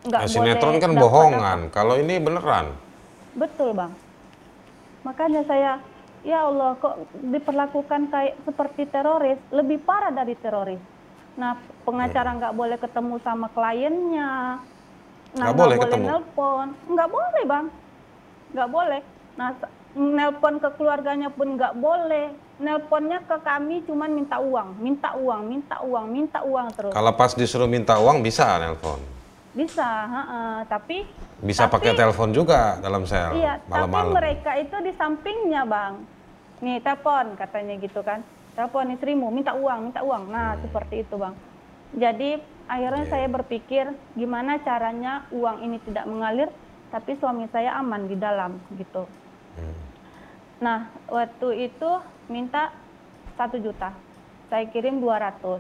nggak 0.08 0.22
Nah, 0.24 0.30
boleh 0.30 0.32
sinetron 0.32 0.76
kan 0.80 0.92
bohongan. 0.96 1.60
Kalau 1.76 2.00
ini 2.00 2.16
beneran. 2.20 2.72
Betul 3.36 3.76
bang. 3.76 3.92
Makanya 5.04 5.44
saya, 5.44 5.84
ya 6.24 6.48
Allah 6.48 6.80
kok 6.80 7.04
diperlakukan 7.20 8.08
kayak 8.08 8.40
seperti 8.48 8.88
teroris, 8.88 9.40
lebih 9.52 9.84
parah 9.84 10.14
dari 10.16 10.40
teroris. 10.40 10.80
Nah 11.36 11.60
pengacara 11.84 12.32
nggak 12.40 12.56
boleh 12.56 12.78
ketemu 12.80 13.16
sama 13.26 13.52
kliennya, 13.52 14.64
nah 15.36 15.46
Nggak 15.52 15.58
boleh 15.58 15.78
ketemu? 15.82 16.06
nelpon, 16.08 16.68
nggak 16.88 17.10
boleh 17.10 17.44
bang, 17.44 17.66
nggak 18.54 18.70
boleh. 18.70 19.02
Nah 19.36 19.50
nelpon 19.94 20.58
ke 20.58 20.70
keluarganya 20.74 21.30
pun 21.30 21.54
nggak 21.54 21.78
boleh, 21.78 22.34
nelponnya 22.58 23.22
ke 23.24 23.38
kami 23.40 23.86
cuman 23.86 24.10
minta 24.10 24.42
uang, 24.42 24.78
minta 24.78 25.14
uang, 25.14 25.42
minta 25.46 25.78
uang, 25.82 26.06
minta 26.08 26.40
uang 26.42 26.68
terus. 26.74 26.94
Kalau 26.94 27.14
pas 27.14 27.32
disuruh 27.32 27.70
minta 27.70 27.98
uang 27.98 28.26
bisa 28.26 28.58
nelpon. 28.58 28.98
Bisa, 29.54 29.86
ha-ha. 29.86 30.66
tapi 30.66 31.06
Bisa 31.38 31.68
Tapi- 31.68 31.76
pakai 31.78 31.92
telepon 31.94 32.32
juga 32.32 32.80
dalam 32.80 33.04
sel 33.04 33.36
Iya, 33.36 33.60
tapi 33.60 33.70
malam-malam. 33.70 34.16
mereka 34.16 34.56
itu 34.56 34.74
di 34.80 34.96
sampingnya, 34.96 35.68
Bang. 35.68 36.08
Nih, 36.58 36.80
telepon 36.80 37.36
katanya 37.36 37.76
gitu 37.76 38.00
kan. 38.00 38.24
Telepon 38.56 38.96
istrimu, 38.96 39.28
minta 39.28 39.52
uang, 39.52 39.92
minta 39.92 40.00
uang. 40.02 40.32
Nah, 40.32 40.56
seperti 40.58 41.04
itu, 41.04 41.20
Bang. 41.20 41.36
Jadi, 41.92 42.40
akhirnya 42.64 43.04
Iya. 43.04 43.12
saya 43.12 43.28
berpikir 43.28 43.86
gimana 44.16 44.56
caranya 44.58 45.28
uang 45.30 45.62
ini 45.62 45.78
tidak 45.84 46.08
mengalir 46.08 46.48
tapi 46.90 47.20
suami 47.20 47.46
saya 47.52 47.76
aman 47.76 48.08
di 48.08 48.16
dalam 48.16 48.56
gitu. 48.74 49.04
Hmm. 49.60 49.76
Nah, 50.64 50.88
waktu 51.12 51.68
itu 51.68 51.92
minta 52.32 52.72
satu 53.36 53.60
juta. 53.60 53.92
Saya 54.48 54.64
kirim 54.72 55.04
200. 55.04 55.60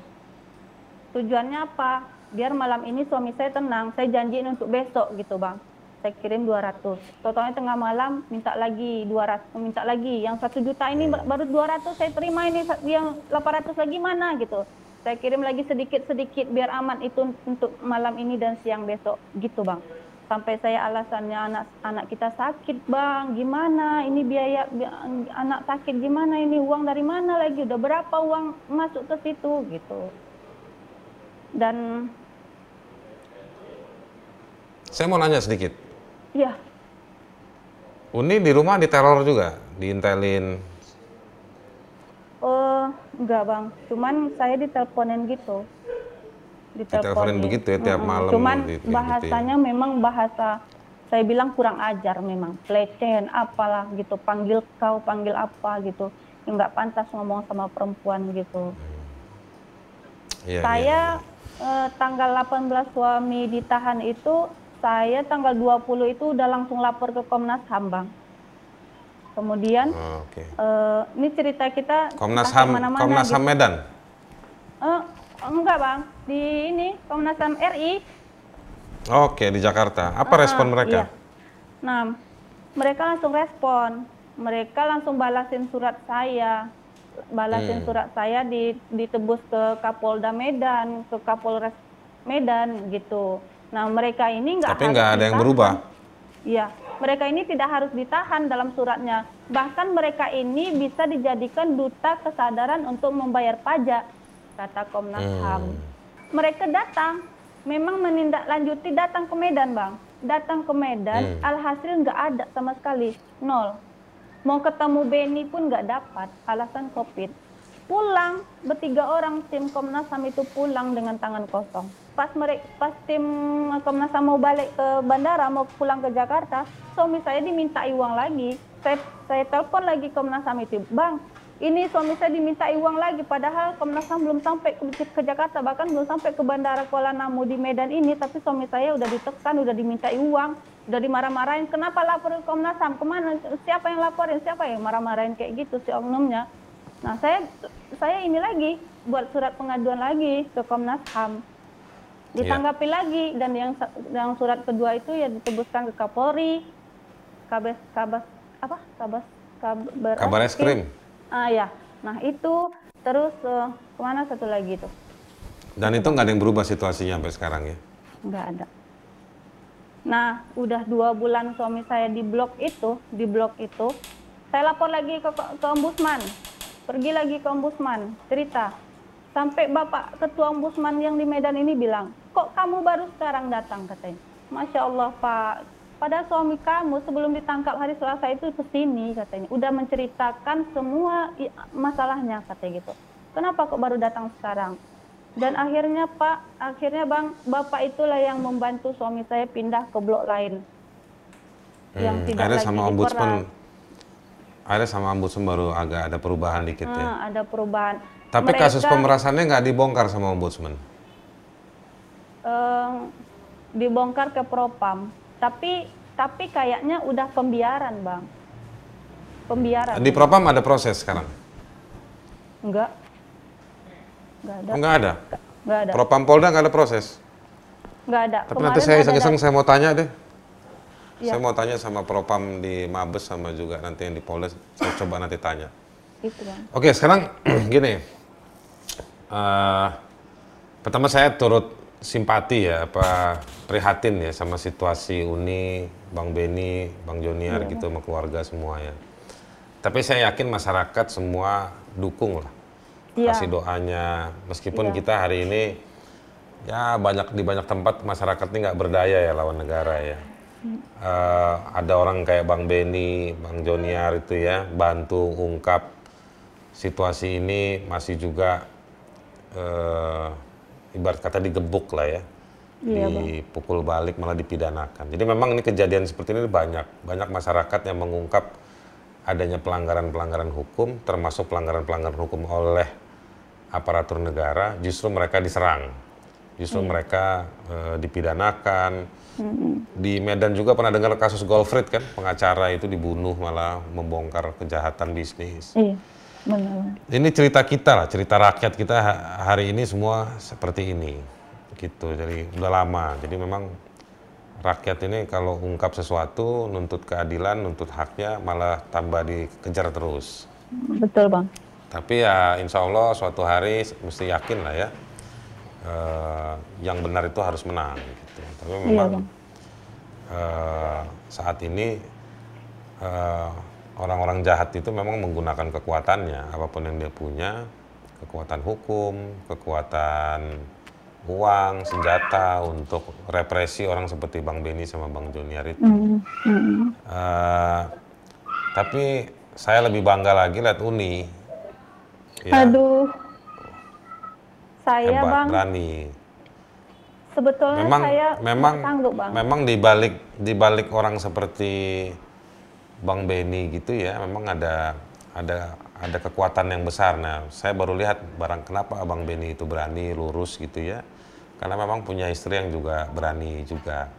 Tujuannya 1.11 1.59
apa? 1.59 2.07
Biar 2.31 2.55
malam 2.55 2.87
ini 2.87 3.03
suami 3.11 3.35
saya 3.35 3.51
tenang. 3.51 3.91
Saya 3.99 4.07
janjiin 4.07 4.55
untuk 4.55 4.71
besok 4.71 5.11
gitu, 5.19 5.35
Bang. 5.35 5.59
Saya 5.99 6.15
kirim 6.23 6.47
200. 6.47 6.95
Totalnya 7.19 7.51
tengah 7.51 7.75
malam 7.75 8.23
minta 8.31 8.55
lagi 8.55 9.03
200, 9.11 9.59
minta 9.59 9.83
lagi. 9.83 10.23
Yang 10.23 10.39
satu 10.39 10.63
juta 10.63 10.87
ini 10.87 11.11
bar- 11.11 11.27
baru 11.27 11.51
200 11.51 11.99
saya 11.99 12.11
terima 12.15 12.47
ini 12.47 12.63
yang 12.87 13.19
800 13.27 13.75
lagi 13.75 13.97
mana 13.99 14.39
gitu. 14.39 14.63
Saya 15.03 15.19
kirim 15.19 15.43
lagi 15.43 15.67
sedikit-sedikit 15.67 16.47
biar 16.47 16.71
aman 16.79 17.03
itu 17.03 17.35
untuk 17.43 17.75
malam 17.83 18.15
ini 18.15 18.39
dan 18.39 18.55
siang 18.63 18.87
besok 18.87 19.19
gitu, 19.35 19.67
Bang. 19.67 19.83
Sampai 20.23 20.55
saya 20.63 20.88
alasannya 20.88 21.36
anak 21.36 21.65
anak 21.83 22.05
kita 22.07 22.31
sakit, 22.33 22.88
Bang. 22.88 23.36
Gimana 23.36 24.07
ini 24.07 24.23
biaya 24.23 24.65
bi- 24.71 24.88
anak 25.29 25.67
sakit 25.67 25.99
gimana 25.99 26.39
ini 26.39 26.57
uang 26.57 26.88
dari 26.88 27.03
mana 27.03 27.38
lagi? 27.38 27.67
Udah 27.67 27.77
berapa 27.77 28.15
uang 28.23 28.55
masuk 28.71 29.03
ke 29.12 29.15
situ 29.21 29.51
gitu. 29.69 30.01
Dan 31.53 32.07
Saya 34.93 35.09
mau 35.09 35.17
nanya 35.17 35.41
sedikit. 35.41 35.73
ya 36.38 36.53
Uni 38.13 38.38
di 38.38 38.53
rumah 38.53 38.77
diteror 38.77 39.25
juga, 39.25 39.57
diintelin. 39.81 40.62
Oh, 42.45 42.93
enggak 43.17 43.41
bang. 43.41 43.65
Cuman 43.89 44.15
saya 44.38 44.53
diteleponin 44.53 45.25
gitu. 45.25 45.65
Diteleponin 46.73 47.38
begitu 47.38 47.67
ya, 47.69 47.77
tiap 47.77 48.01
malam 48.01 48.33
Cuman 48.33 48.57
di- 48.65 48.77
kayak 48.77 48.81
gitu 48.81 48.89
ya. 48.89 48.93
bahasanya 48.97 49.55
memang 49.62 49.91
bahasa 50.01 50.47
saya 51.13 51.21
bilang 51.21 51.53
kurang 51.53 51.77
ajar 51.77 52.17
memang. 52.25 52.57
Pelecehan 52.65 53.29
apalah 53.29 53.86
gitu. 53.93 54.17
Panggil 54.17 54.65
kau, 54.81 54.97
panggil 55.05 55.38
apa 55.38 55.77
gitu. 55.86 56.09
nggak 56.43 56.75
pantas 56.75 57.07
ngomong 57.15 57.47
sama 57.47 57.71
perempuan 57.71 58.27
gitu. 58.36 58.75
Iya, 60.43 60.59
saya 60.59 60.99
iya. 61.15 61.23
eh, 61.63 61.88
tanggal 61.95 62.36
18 62.36 62.91
suami 62.91 63.47
ditahan 63.47 64.03
itu 64.03 64.51
saya 64.83 65.23
tanggal 65.23 65.55
20 65.55 66.12
itu 66.12 66.36
udah 66.36 66.47
langsung 66.51 66.83
lapor 66.83 67.15
ke 67.15 67.23
Komnas 67.31 67.63
HAM, 67.71 67.88
Bang. 67.88 68.07
Kemudian 69.33 69.88
Oh, 69.95 70.27
Oke. 70.27 70.43
eh, 70.43 71.01
ini 71.15 71.27
cerita 71.31 71.71
kita 71.71 72.12
Komnas 72.19 72.51
HAM, 72.51 72.75
Komnas 72.99 73.31
gitu. 73.31 73.39
HAM 73.39 73.43
Medan. 73.47 73.73
Eh, 74.83 75.01
enggak, 75.47 75.77
Bang. 75.77 75.99
Di 76.23 76.41
ini 76.69 76.88
Komnas 77.06 77.38
HAM 77.38 77.56
RI. 77.56 77.99
Oke, 79.12 79.51
di 79.51 79.60
Jakarta. 79.60 80.15
Apa 80.15 80.39
Ah, 80.39 80.41
respon 80.47 80.65
iya. 80.67 80.73
mereka? 80.73 81.01
Nah, 81.84 82.15
mereka 82.73 83.01
langsung 83.03 83.32
respon. 83.36 84.08
Mereka 84.34 84.82
langsung 84.82 85.15
balasin 85.19 85.67
surat 85.69 85.99
saya. 86.08 86.71
Balasin 87.29 87.84
Hmm. 87.84 87.86
surat 87.86 88.08
saya 88.12 88.41
di, 88.41 88.73
ditebus 88.89 89.38
ke 89.51 89.77
Kapolda 89.79 90.34
Medan, 90.34 91.06
ke 91.06 91.21
Kapolres 91.21 91.75
Medan 92.23 92.89
gitu. 92.89 93.38
Nah, 93.69 93.86
mereka 93.86 94.32
ini 94.32 94.58
nggak 94.58 94.71
Tapi 94.73 94.86
nggak 94.89 95.10
ada 95.19 95.23
yang 95.29 95.38
berubah. 95.38 95.71
Iya, 96.43 96.67
mereka 96.99 97.23
ini 97.29 97.45
tidak 97.45 97.69
harus 97.69 97.91
ditahan 97.93 98.49
dalam 98.49 98.73
suratnya. 98.73 99.23
Bahkan 99.47 99.93
mereka 99.93 100.27
ini 100.27 100.75
bisa 100.75 101.06
dijadikan 101.06 101.77
duta 101.77 102.19
kesadaran 102.19 102.84
untuk 102.84 103.13
membayar 103.13 103.56
pajak, 103.56 104.03
kata 104.53 104.81
Komnas 104.89 105.21
Hmm. 105.21 105.41
HAM. 105.41 105.63
Mereka 106.33 106.65
datang, 106.69 107.21
memang 107.63 108.01
menindaklanjuti 108.01 108.89
datang 108.91 109.29
ke 109.29 109.35
Medan, 109.37 109.77
Bang. 109.77 109.93
Datang 110.23 110.63
ke 110.63 110.73
Medan, 110.73 111.37
Hmm. 111.37 111.45
alhasil 111.45 111.91
nggak 112.01 112.19
ada 112.31 112.43
sama 112.51 112.73
sekali, 112.73 113.13
nol. 113.37 113.75
Mau 114.43 114.59
ketemu 114.59 115.01
Beni 115.07 115.43
pun 115.47 115.71
nggak 115.71 115.87
dapat, 115.87 116.27
alasan 116.45 116.91
COVID. 116.91 117.31
Pulang, 117.83 118.43
bertiga 118.63 119.03
orang 119.03 119.43
tim 119.51 119.67
Komnas 119.67 120.07
HAM 120.07 120.23
itu 120.25 120.43
pulang 120.55 120.95
dengan 120.95 121.19
tangan 121.19 121.43
kosong. 121.47 121.87
Pas 122.15 122.31
mereka, 122.31 122.63
pas 122.79 122.95
tim 123.03 123.23
Komnas 123.83 124.11
HAM 124.11 124.23
mau 124.23 124.39
balik 124.39 124.71
ke 124.71 124.87
bandara, 125.03 125.51
mau 125.51 125.67
pulang 125.75 125.99
ke 125.99 126.11
Jakarta, 126.11 126.63
suami 126.95 127.19
saya 127.23 127.43
dimintai 127.43 127.91
uang 127.91 128.15
lagi. 128.15 128.55
Saya, 128.83 128.99
saya 129.27 129.43
telepon 129.47 129.83
lagi 129.83 130.07
Komnas 130.11 130.43
HAM 130.43 130.63
itu, 130.63 130.79
Bang, 130.91 131.19
ini 131.61 131.85
suami 131.93 132.17
saya 132.17 132.33
dimintai 132.33 132.73
uang 132.73 132.97
lagi, 132.97 133.21
padahal 133.21 133.77
Komnas 133.77 134.09
HAM 134.09 134.25
belum 134.25 134.39
sampai 134.41 134.73
ke, 134.73 135.05
ke 135.05 135.21
Jakarta, 135.21 135.61
bahkan 135.61 135.85
belum 135.85 136.09
sampai 136.09 136.33
ke 136.33 136.41
Bandara 136.41 136.89
Kuala 136.89 137.13
Namu 137.13 137.45
di 137.45 137.53
Medan 137.53 137.93
ini, 137.93 138.17
tapi 138.17 138.41
suami 138.41 138.65
saya 138.73 138.97
udah 138.97 139.05
ditekan, 139.05 139.61
udah 139.61 139.75
dimintai 139.75 140.17
uang, 140.17 140.57
udah 140.89 140.99
dimarah-marahin, 140.99 141.69
kenapa 141.69 142.01
lapor 142.01 142.41
ke 142.41 142.43
Komnas 142.49 142.81
HAM, 142.81 142.97
ke 142.97 143.05
mana, 143.05 143.37
siapa 143.69 143.93
yang 143.93 144.01
laporin, 144.01 144.41
siapa 144.41 144.65
yang 144.65 144.81
marah-marahin 144.81 145.37
kayak 145.37 145.67
gitu 145.67 145.77
si 145.85 145.93
oknumnya. 145.93 146.49
Nah 147.05 147.19
saya 147.21 147.45
saya 147.99 148.23
ini 148.23 148.39
lagi 148.39 148.79
buat 149.05 149.29
surat 149.29 149.53
pengaduan 149.53 150.01
lagi 150.01 150.49
ke 150.49 150.61
Komnas 150.65 151.05
HAM, 151.13 151.43
ditanggapi 152.33 152.87
lagi 152.89 153.25
dan 153.37 153.53
yang 153.53 153.71
yang 154.09 154.33
surat 154.41 154.65
kedua 154.65 154.97
itu 154.97 155.13
ya 155.13 155.29
ditebuskan 155.29 155.91
ke 155.91 155.93
Kapolri, 155.93 156.65
Kabes 157.45 157.77
Kabas 157.93 158.25
apa? 158.57 158.77
Kabas 158.97 159.25
Kabar 159.61 160.15
Kabar 160.17 160.41
Eskrim. 160.41 161.02
Ah 161.33 161.49
ya, 161.49 161.65
nah 162.05 162.21
itu 162.21 162.69
terus 163.01 163.33
eh, 163.41 163.67
ke 163.73 164.01
mana 164.05 164.21
satu 164.29 164.45
lagi 164.45 164.77
tuh? 164.77 164.91
Dan 165.73 165.97
itu 165.97 166.05
nggak 166.05 166.29
ada 166.29 166.29
yang 166.29 166.37
berubah 166.37 166.61
situasinya 166.61 167.17
sampai 167.17 167.33
sekarang 167.33 167.61
ya. 167.73 167.77
Nggak 168.21 168.45
ada. 168.53 168.65
Nah, 170.05 170.45
udah 170.53 170.85
dua 170.85 171.17
bulan 171.17 171.57
suami 171.57 171.81
saya 171.89 172.05
di 172.05 172.21
blok 172.21 172.53
itu, 172.61 173.01
di 173.09 173.25
blok 173.25 173.57
itu, 173.57 173.89
saya 174.53 174.69
lapor 174.69 174.93
lagi 174.93 175.17
ke, 175.17 175.31
ke 175.33 175.65
ombudsman, 175.65 176.21
pergi 176.85 177.09
lagi 177.09 177.41
ke 177.41 177.47
ombudsman, 177.49 178.13
cerita. 178.29 178.69
Sampai 179.33 179.73
bapak 179.73 180.21
ketua 180.21 180.53
ombudsman 180.53 181.01
yang 181.01 181.17
di 181.17 181.25
Medan 181.25 181.57
ini 181.57 181.73
bilang, 181.73 182.13
kok 182.37 182.53
kamu 182.53 182.85
baru 182.85 183.09
sekarang 183.17 183.49
datang 183.49 183.89
katanya. 183.89 184.21
Masya 184.53 184.85
Allah 184.85 185.09
Pak, 185.17 185.65
pada 186.03 186.27
suami 186.27 186.59
kamu 186.59 186.99
sebelum 187.07 187.31
ditangkap 187.31 187.79
hari 187.79 187.95
Selasa 187.95 188.27
itu 188.27 188.51
ke 188.51 188.63
sini 188.75 189.15
katanya, 189.15 189.47
udah 189.47 189.71
menceritakan 189.71 190.67
semua 190.75 191.31
masalahnya 191.71 192.43
katanya 192.43 192.83
gitu. 192.83 192.91
Kenapa 193.31 193.71
kok 193.71 193.79
baru 193.79 193.95
datang 193.95 194.27
sekarang? 194.35 194.75
Dan 195.39 195.55
akhirnya 195.55 196.11
Pak, 196.11 196.59
akhirnya 196.59 197.07
Bang, 197.07 197.31
Bapak 197.47 197.87
itulah 197.87 198.19
yang 198.19 198.43
membantu 198.43 198.91
suami 198.99 199.23
saya 199.31 199.47
pindah 199.47 199.87
ke 199.95 199.97
blok 200.03 200.27
lain. 200.27 200.59
Yang 201.95 202.17
Hmm, 202.19 202.27
tidak 202.27 202.41
akhirnya 202.43 202.59
lagi 202.59 202.67
sama 202.67 202.81
ombudsman, 202.91 203.31
akhirnya 204.67 204.89
sama 204.91 205.07
ombudsman 205.15 205.45
baru 205.47 205.67
agak 205.71 206.01
ada 206.11 206.17
perubahan 206.19 206.61
dikit 206.67 206.91
ya. 206.91 206.99
Ah, 206.99 207.15
ada 207.31 207.41
perubahan. 207.47 208.03
Tapi 208.27 208.51
Mereka, 208.51 208.67
kasus 208.67 208.83
pemerasannya 208.83 209.47
nggak 209.47 209.63
dibongkar 209.71 210.11
sama 210.11 210.35
ombudsman. 210.35 210.75
eh, 212.43 212.91
dibongkar 213.71 214.35
ke 214.35 214.43
Propam. 214.43 215.22
Tapi 215.43 215.91
tapi 216.15 216.47
kayaknya 216.47 217.03
udah 217.03 217.27
pembiaran, 217.36 217.99
Bang. 217.99 218.23
Pembiaran. 219.51 219.99
Di 219.99 220.12
Propam 220.15 220.47
ada 220.47 220.63
proses 220.63 221.03
sekarang? 221.03 221.27
Enggak. 222.63 222.95
Enggak 224.39 224.56
ada. 224.56 224.71
Oh, 224.71 224.77
nggak 224.79 224.93
ada. 224.95 225.12
Enggak 225.67 225.79
ada. 225.84 225.91
Propam 225.91 226.21
Polda 226.23 226.47
nggak 226.47 226.63
ada 226.63 226.71
proses. 226.71 227.19
Enggak 228.08 228.21
ada. 228.32 228.39
Tapi 228.47 228.56
Kemarin 228.56 228.71
nanti 228.71 228.82
saya 228.88 228.97
iseng-iseng 229.03 229.36
saya 229.36 229.51
mau 229.51 229.67
tanya 229.67 229.91
deh. 229.91 230.08
Iya. 231.19 231.36
Saya 231.36 231.39
mau 231.43 231.51
tanya 231.51 231.75
sama 231.75 232.08
Propam 232.08 232.63
di 232.63 232.88
Mabes 232.88 233.27
sama 233.27 233.51
juga 233.51 233.84
nanti 233.84 234.08
yang 234.08 234.15
di 234.15 234.23
Polda. 234.23 234.47
Saya 234.79 234.95
coba 234.95 235.19
nanti 235.19 235.36
tanya. 235.36 235.67
itu, 236.23 236.39
Bang. 236.47 236.71
Oke, 236.71 236.95
sekarang 236.95 237.27
gini. 237.73 237.99
Eh, 239.27 239.88
pertama 240.88 241.12
saya 241.12 241.36
turut 241.36 241.82
simpati 242.03 242.67
ya, 242.67 242.85
apa 242.85 243.39
prihatin 243.65 244.19
ya 244.19 244.31
sama 244.35 244.59
situasi 244.59 245.23
Uni, 245.23 245.87
Bang 246.11 246.35
Beni, 246.35 246.91
Bang 247.07 247.23
Joniar 247.23 247.63
gitu 247.71 247.87
sama 247.87 248.03
keluarga 248.03 248.43
semua 248.43 248.83
ya. 248.83 248.91
Tapi 249.79 250.03
saya 250.03 250.27
yakin 250.31 250.51
masyarakat 250.51 251.07
semua 251.07 251.71
dukung 251.95 252.43
lah. 252.43 252.51
Iya. 253.15 253.31
Kasih 253.31 253.47
doanya. 253.47 254.35
Meskipun 254.51 254.91
Iya. 254.91 254.95
kita 254.99 255.13
hari 255.15 255.47
ini 255.47 255.63
ya 256.67 256.99
banyak 256.99 257.31
di 257.35 257.43
banyak 257.43 257.67
tempat 257.67 258.03
masyarakat 258.03 258.47
ini 258.51 258.57
nggak 258.67 258.79
berdaya 258.79 259.17
ya 259.23 259.31
lawan 259.31 259.63
negara 259.63 259.95
ya. 260.03 260.19
Eh, 261.03 261.55
ada 261.75 261.93
orang 261.99 262.23
kayak 262.23 262.47
Bang 262.47 262.71
Beni, 262.71 263.35
Bang 263.35 263.67
Joniar 263.67 264.15
itu 264.15 264.39
ya 264.39 264.63
bantu 264.63 265.35
ungkap 265.35 265.91
situasi 266.71 267.43
ini 267.43 267.83
masih 267.83 268.15
juga 268.15 268.63
eh, 269.53 270.27
ibarat 270.93 271.19
kata 271.19 271.41
digebuk 271.41 271.91
lah 271.93 272.08
ya, 272.08 272.21
Iya, 272.84 273.08
dipukul 273.08 273.79
balik 273.79 274.19
malah 274.19 274.36
dipidanakan. 274.36 275.08
Jadi 275.08 275.23
memang 275.23 275.56
ini 275.56 275.63
kejadian 275.63 276.03
seperti 276.03 276.36
ini 276.36 276.51
banyak, 276.51 277.08
banyak 277.08 277.29
masyarakat 277.32 277.79
yang 277.88 277.97
mengungkap 278.03 278.51
adanya 279.23 279.56
pelanggaran-pelanggaran 279.63 280.51
hukum, 280.51 280.99
termasuk 281.08 281.47
pelanggaran-pelanggaran 281.47 282.19
hukum 282.19 282.43
oleh 282.43 282.88
aparatur 283.71 284.19
negara, 284.19 284.75
justru 284.84 285.08
mereka 285.08 285.39
diserang, 285.39 285.95
justru 286.60 286.84
mereka 286.84 287.47
eh, 287.71 287.95
dipidanakan. 288.03 289.23
Di 289.97 290.21
Medan 290.21 290.53
juga 290.53 290.75
pernah 290.75 290.93
dengar 290.93 291.15
kasus 291.15 291.41
Golfrit 291.47 291.88
kan, 291.88 292.03
pengacara 292.13 292.69
itu 292.75 292.86
dibunuh 292.86 293.34
malah 293.39 293.79
membongkar 293.95 294.60
kejahatan 294.60 295.15
bisnis. 295.15 295.71
Iya. 295.73 295.95
Benar. 296.43 296.99
Ini 297.08 297.29
cerita 297.32 297.63
kita 297.63 297.91
lah, 297.95 298.08
cerita 298.12 298.36
rakyat 298.36 298.73
kita 298.75 298.95
ha- 298.99 299.19
hari 299.47 299.71
ini 299.71 299.88
semua 299.88 300.36
seperti 300.43 300.91
ini, 300.91 301.15
gitu. 301.79 302.12
Jadi 302.12 302.51
udah 302.60 302.71
lama. 302.84 303.15
Jadi 303.23 303.36
memang 303.39 303.71
rakyat 304.60 305.08
ini 305.08 305.23
kalau 305.23 305.56
ungkap 305.60 305.95
sesuatu, 305.95 306.67
nuntut 306.67 307.08
keadilan, 307.08 307.63
nuntut 307.63 307.88
haknya, 307.95 308.43
malah 308.43 308.84
tambah 308.91 309.23
dikejar 309.23 309.91
terus. 309.95 310.51
Betul, 310.99 311.32
Bang. 311.32 311.47
Tapi 311.88 312.25
ya 312.25 312.60
insya 312.60 312.84
Allah 312.84 313.13
suatu 313.15 313.45
hari 313.45 313.86
mesti 314.03 314.27
yakin 314.27 314.60
lah 314.65 314.73
ya, 314.73 314.88
eh, 315.86 316.53
yang 316.84 316.99
benar 316.99 317.23
itu 317.29 317.39
harus 317.39 317.63
menang. 317.63 317.95
Gitu. 317.95 318.41
Tapi 318.60 318.71
Iya, 318.71 318.84
memang 318.89 319.10
Bang. 319.15 319.25
eh, 320.34 321.01
saat 321.32 321.58
ini 321.63 321.99
eh, 322.99 323.51
orang-orang 323.97 324.41
jahat 324.41 324.73
itu 324.73 324.89
memang 324.89 325.21
menggunakan 325.21 325.69
kekuatannya, 325.69 326.53
apa 326.53 326.65
pun 326.69 326.86
yang 326.86 326.97
dia 326.97 327.12
punya, 327.13 327.65
kekuatan 328.25 328.62
hukum, 328.63 329.13
kekuatan 329.51 330.58
uang, 331.23 331.88
senjata 331.88 332.63
untuk 332.67 333.15
represi 333.32 333.88
orang 333.88 334.12
seperti 334.12 334.43
Bang 334.43 334.60
Beni 334.60 334.84
sama 334.84 335.08
Bang 335.08 335.32
Junior 335.32 335.63
itu. 335.63 335.84
Mm, 335.84 336.19
mm. 336.19 336.84
Eh, 337.08 337.82
tapi 338.75 339.03
saya 339.56 339.86
lebih 339.88 340.03
bangga 340.03 340.34
lagi 340.36 340.60
lihat 340.60 340.79
Uni. 340.84 341.23
Ya, 342.43 342.67
Aduh. 342.67 343.08
Saya, 344.84 345.23
hebat, 345.23 345.32
Bang, 345.32 345.47
berani. 345.47 346.12
sebetulnya 347.34 347.82
Memang 347.88 348.01
saya 348.06 348.27
memang 348.45 348.75
sanggup, 348.84 349.13
Bang. 349.17 349.32
memang 349.34 349.60
di 349.65 349.75
balik 349.79 350.13
di 350.38 350.53
balik 350.53 350.91
orang 350.93 351.17
seperti 351.17 351.73
Bang 353.01 353.25
Beni 353.25 353.73
gitu 353.73 353.95
ya, 353.95 354.21
memang 354.21 354.53
ada 354.53 354.93
ada 355.34 355.73
ada 356.03 356.17
kekuatan 356.19 356.69
yang 356.69 356.84
besar. 356.86 357.17
Nah, 357.17 357.47
saya 357.49 357.73
baru 357.73 357.97
lihat 357.97 358.21
barang 358.38 358.67
kenapa 358.67 359.01
Abang 359.01 359.25
Beni 359.25 359.56
itu 359.56 359.63
berani 359.63 360.13
lurus 360.13 360.60
gitu 360.60 360.84
ya. 360.84 361.01
Karena 361.58 361.79
memang 361.79 362.03
punya 362.03 362.27
istri 362.27 362.60
yang 362.60 362.69
juga 362.69 363.08
berani 363.10 363.63
juga. 363.63 364.12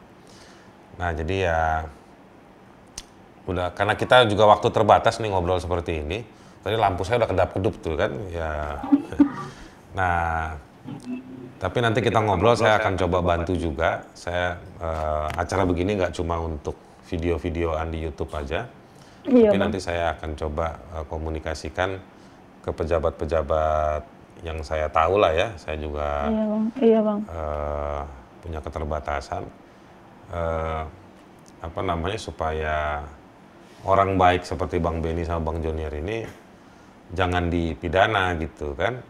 Nah, 0.97 1.11
jadi 1.13 1.35
ya 1.51 1.61
udah 3.45 3.77
karena 3.77 3.93
kita 3.93 4.25
juga 4.25 4.49
waktu 4.49 4.73
terbatas 4.73 5.21
nih 5.21 5.31
ngobrol 5.31 5.61
seperti 5.61 6.01
ini. 6.01 6.25
Tadi 6.65 6.81
lampu 6.81 7.05
saya 7.05 7.21
udah 7.21 7.29
kedap-kedup 7.29 7.75
tuh 7.85 7.95
kan. 7.95 8.13
Ya. 8.33 8.51
Nah, 9.95 10.59
tapi 11.63 11.79
nanti 11.79 12.03
kita 12.03 12.19
ngobrol, 12.19 12.59
saya 12.59 12.83
akan 12.83 12.99
coba 12.99 13.23
bantu 13.23 13.55
juga. 13.55 14.03
Saya 14.11 14.59
uh, 14.83 15.31
acara 15.39 15.63
begini 15.63 15.95
nggak 15.95 16.19
cuma 16.19 16.43
untuk 16.43 16.75
video-videoan 17.07 17.93
di 17.93 18.05
YouTube 18.05 18.33
aja, 18.35 18.67
Iya, 19.25 19.49
tapi 19.49 19.57
Bang. 19.57 19.73
nanti 19.73 19.79
saya 19.81 20.12
akan 20.17 20.31
coba 20.37 20.77
uh, 20.93 21.05
komunikasikan 21.09 21.97
ke 22.61 22.71
pejabat-pejabat 22.73 24.05
yang 24.45 24.61
saya 24.61 24.88
tahu 24.93 25.17
lah 25.17 25.33
ya. 25.33 25.49
Saya 25.57 25.81
juga 25.81 26.29
Iya, 26.29 26.45
Bang. 26.45 26.64
Iya, 26.77 27.01
Bang. 27.01 27.21
eh, 27.25 28.03
punya 28.45 28.61
keterbatasan. 28.61 29.43
Eh, 30.29 30.83
apa 31.64 31.81
namanya 31.81 32.21
supaya 32.21 33.01
orang 33.88 34.21
baik 34.21 34.45
seperti 34.45 34.77
Bang 34.81 35.01
Beni 35.01 35.25
sama 35.25 35.49
Bang 35.53 35.64
Jonier 35.64 35.93
ini 35.97 36.25
jangan 37.17 37.49
dipidana 37.49 38.37
gitu 38.37 38.77
kan. 38.77 39.01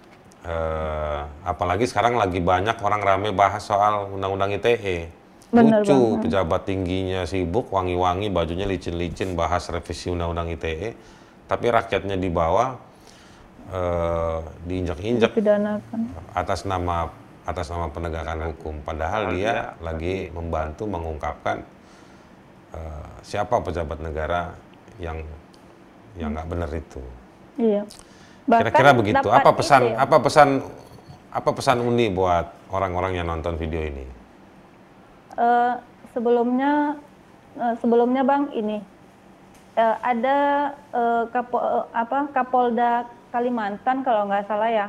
Eh, 0.44 1.20
apalagi 1.42 1.87
sekarang 1.88 2.14
lagi 2.14 2.38
banyak 2.38 2.78
orang 2.78 3.02
rame 3.02 3.30
bahas 3.35 3.62
soal 3.66 4.11
undang-undang 4.14 4.54
ITE. 4.54 5.11
Bener, 5.54 5.80
Lucu, 5.86 6.18
pejabat 6.26 6.66
tingginya 6.66 7.22
sibuk, 7.22 7.70
wangi-wangi, 7.70 8.26
bajunya 8.34 8.66
licin-licin 8.66 9.38
bahas 9.38 9.70
revisi 9.70 10.10
undang-undang 10.10 10.50
ITE, 10.50 10.98
tapi 11.46 11.66
rakyatnya 11.70 12.18
di 12.18 12.26
bawah 12.26 12.74
eh, 13.70 14.38
diinjak-injak 14.66 15.30
Pidanakan. 15.30 16.00
atas 16.34 16.66
nama 16.66 17.08
atas 17.46 17.70
nama 17.70 17.86
penegakan 17.92 18.50
hukum. 18.50 18.82
Padahal 18.82 19.30
dia 19.30 19.78
lagi 19.78 20.32
membantu 20.34 20.90
mengungkapkan 20.90 21.62
eh, 22.74 23.06
siapa 23.22 23.62
pejabat 23.62 24.02
negara 24.02 24.58
yang 24.98 25.22
yang 26.18 26.34
nggak 26.34 26.48
benar 26.50 26.70
itu. 26.74 27.02
Iya. 27.54 27.82
Kira-kira 28.44 28.90
begitu. 28.92 29.26
Apa 29.30 29.50
pesan 29.54 29.82
itu 29.86 29.94
ya. 29.94 30.02
apa 30.02 30.16
pesan 30.18 30.48
apa 31.34 31.50
pesan 31.50 31.78
Uni 31.82 32.10
buat 32.10 32.70
orang-orang 32.70 33.22
yang 33.22 33.26
nonton 33.30 33.54
video 33.54 33.82
ini? 33.82 34.23
Eh, 35.35 35.75
sebelumnya 36.09 36.94
eh, 37.55 37.75
sebelumnya 37.77 38.23
bang 38.23 38.51
ini. 38.53 38.79
Eh, 39.75 39.97
ada 40.01 40.37
eh, 40.90 41.25
Kapo, 41.29 41.59
eh, 41.59 41.85
apa 41.92 42.31
Kapolda 42.31 42.92
Kalimantan 43.29 44.03
kalau 44.03 44.27
nggak 44.27 44.47
salah 44.47 44.70
ya. 44.70 44.87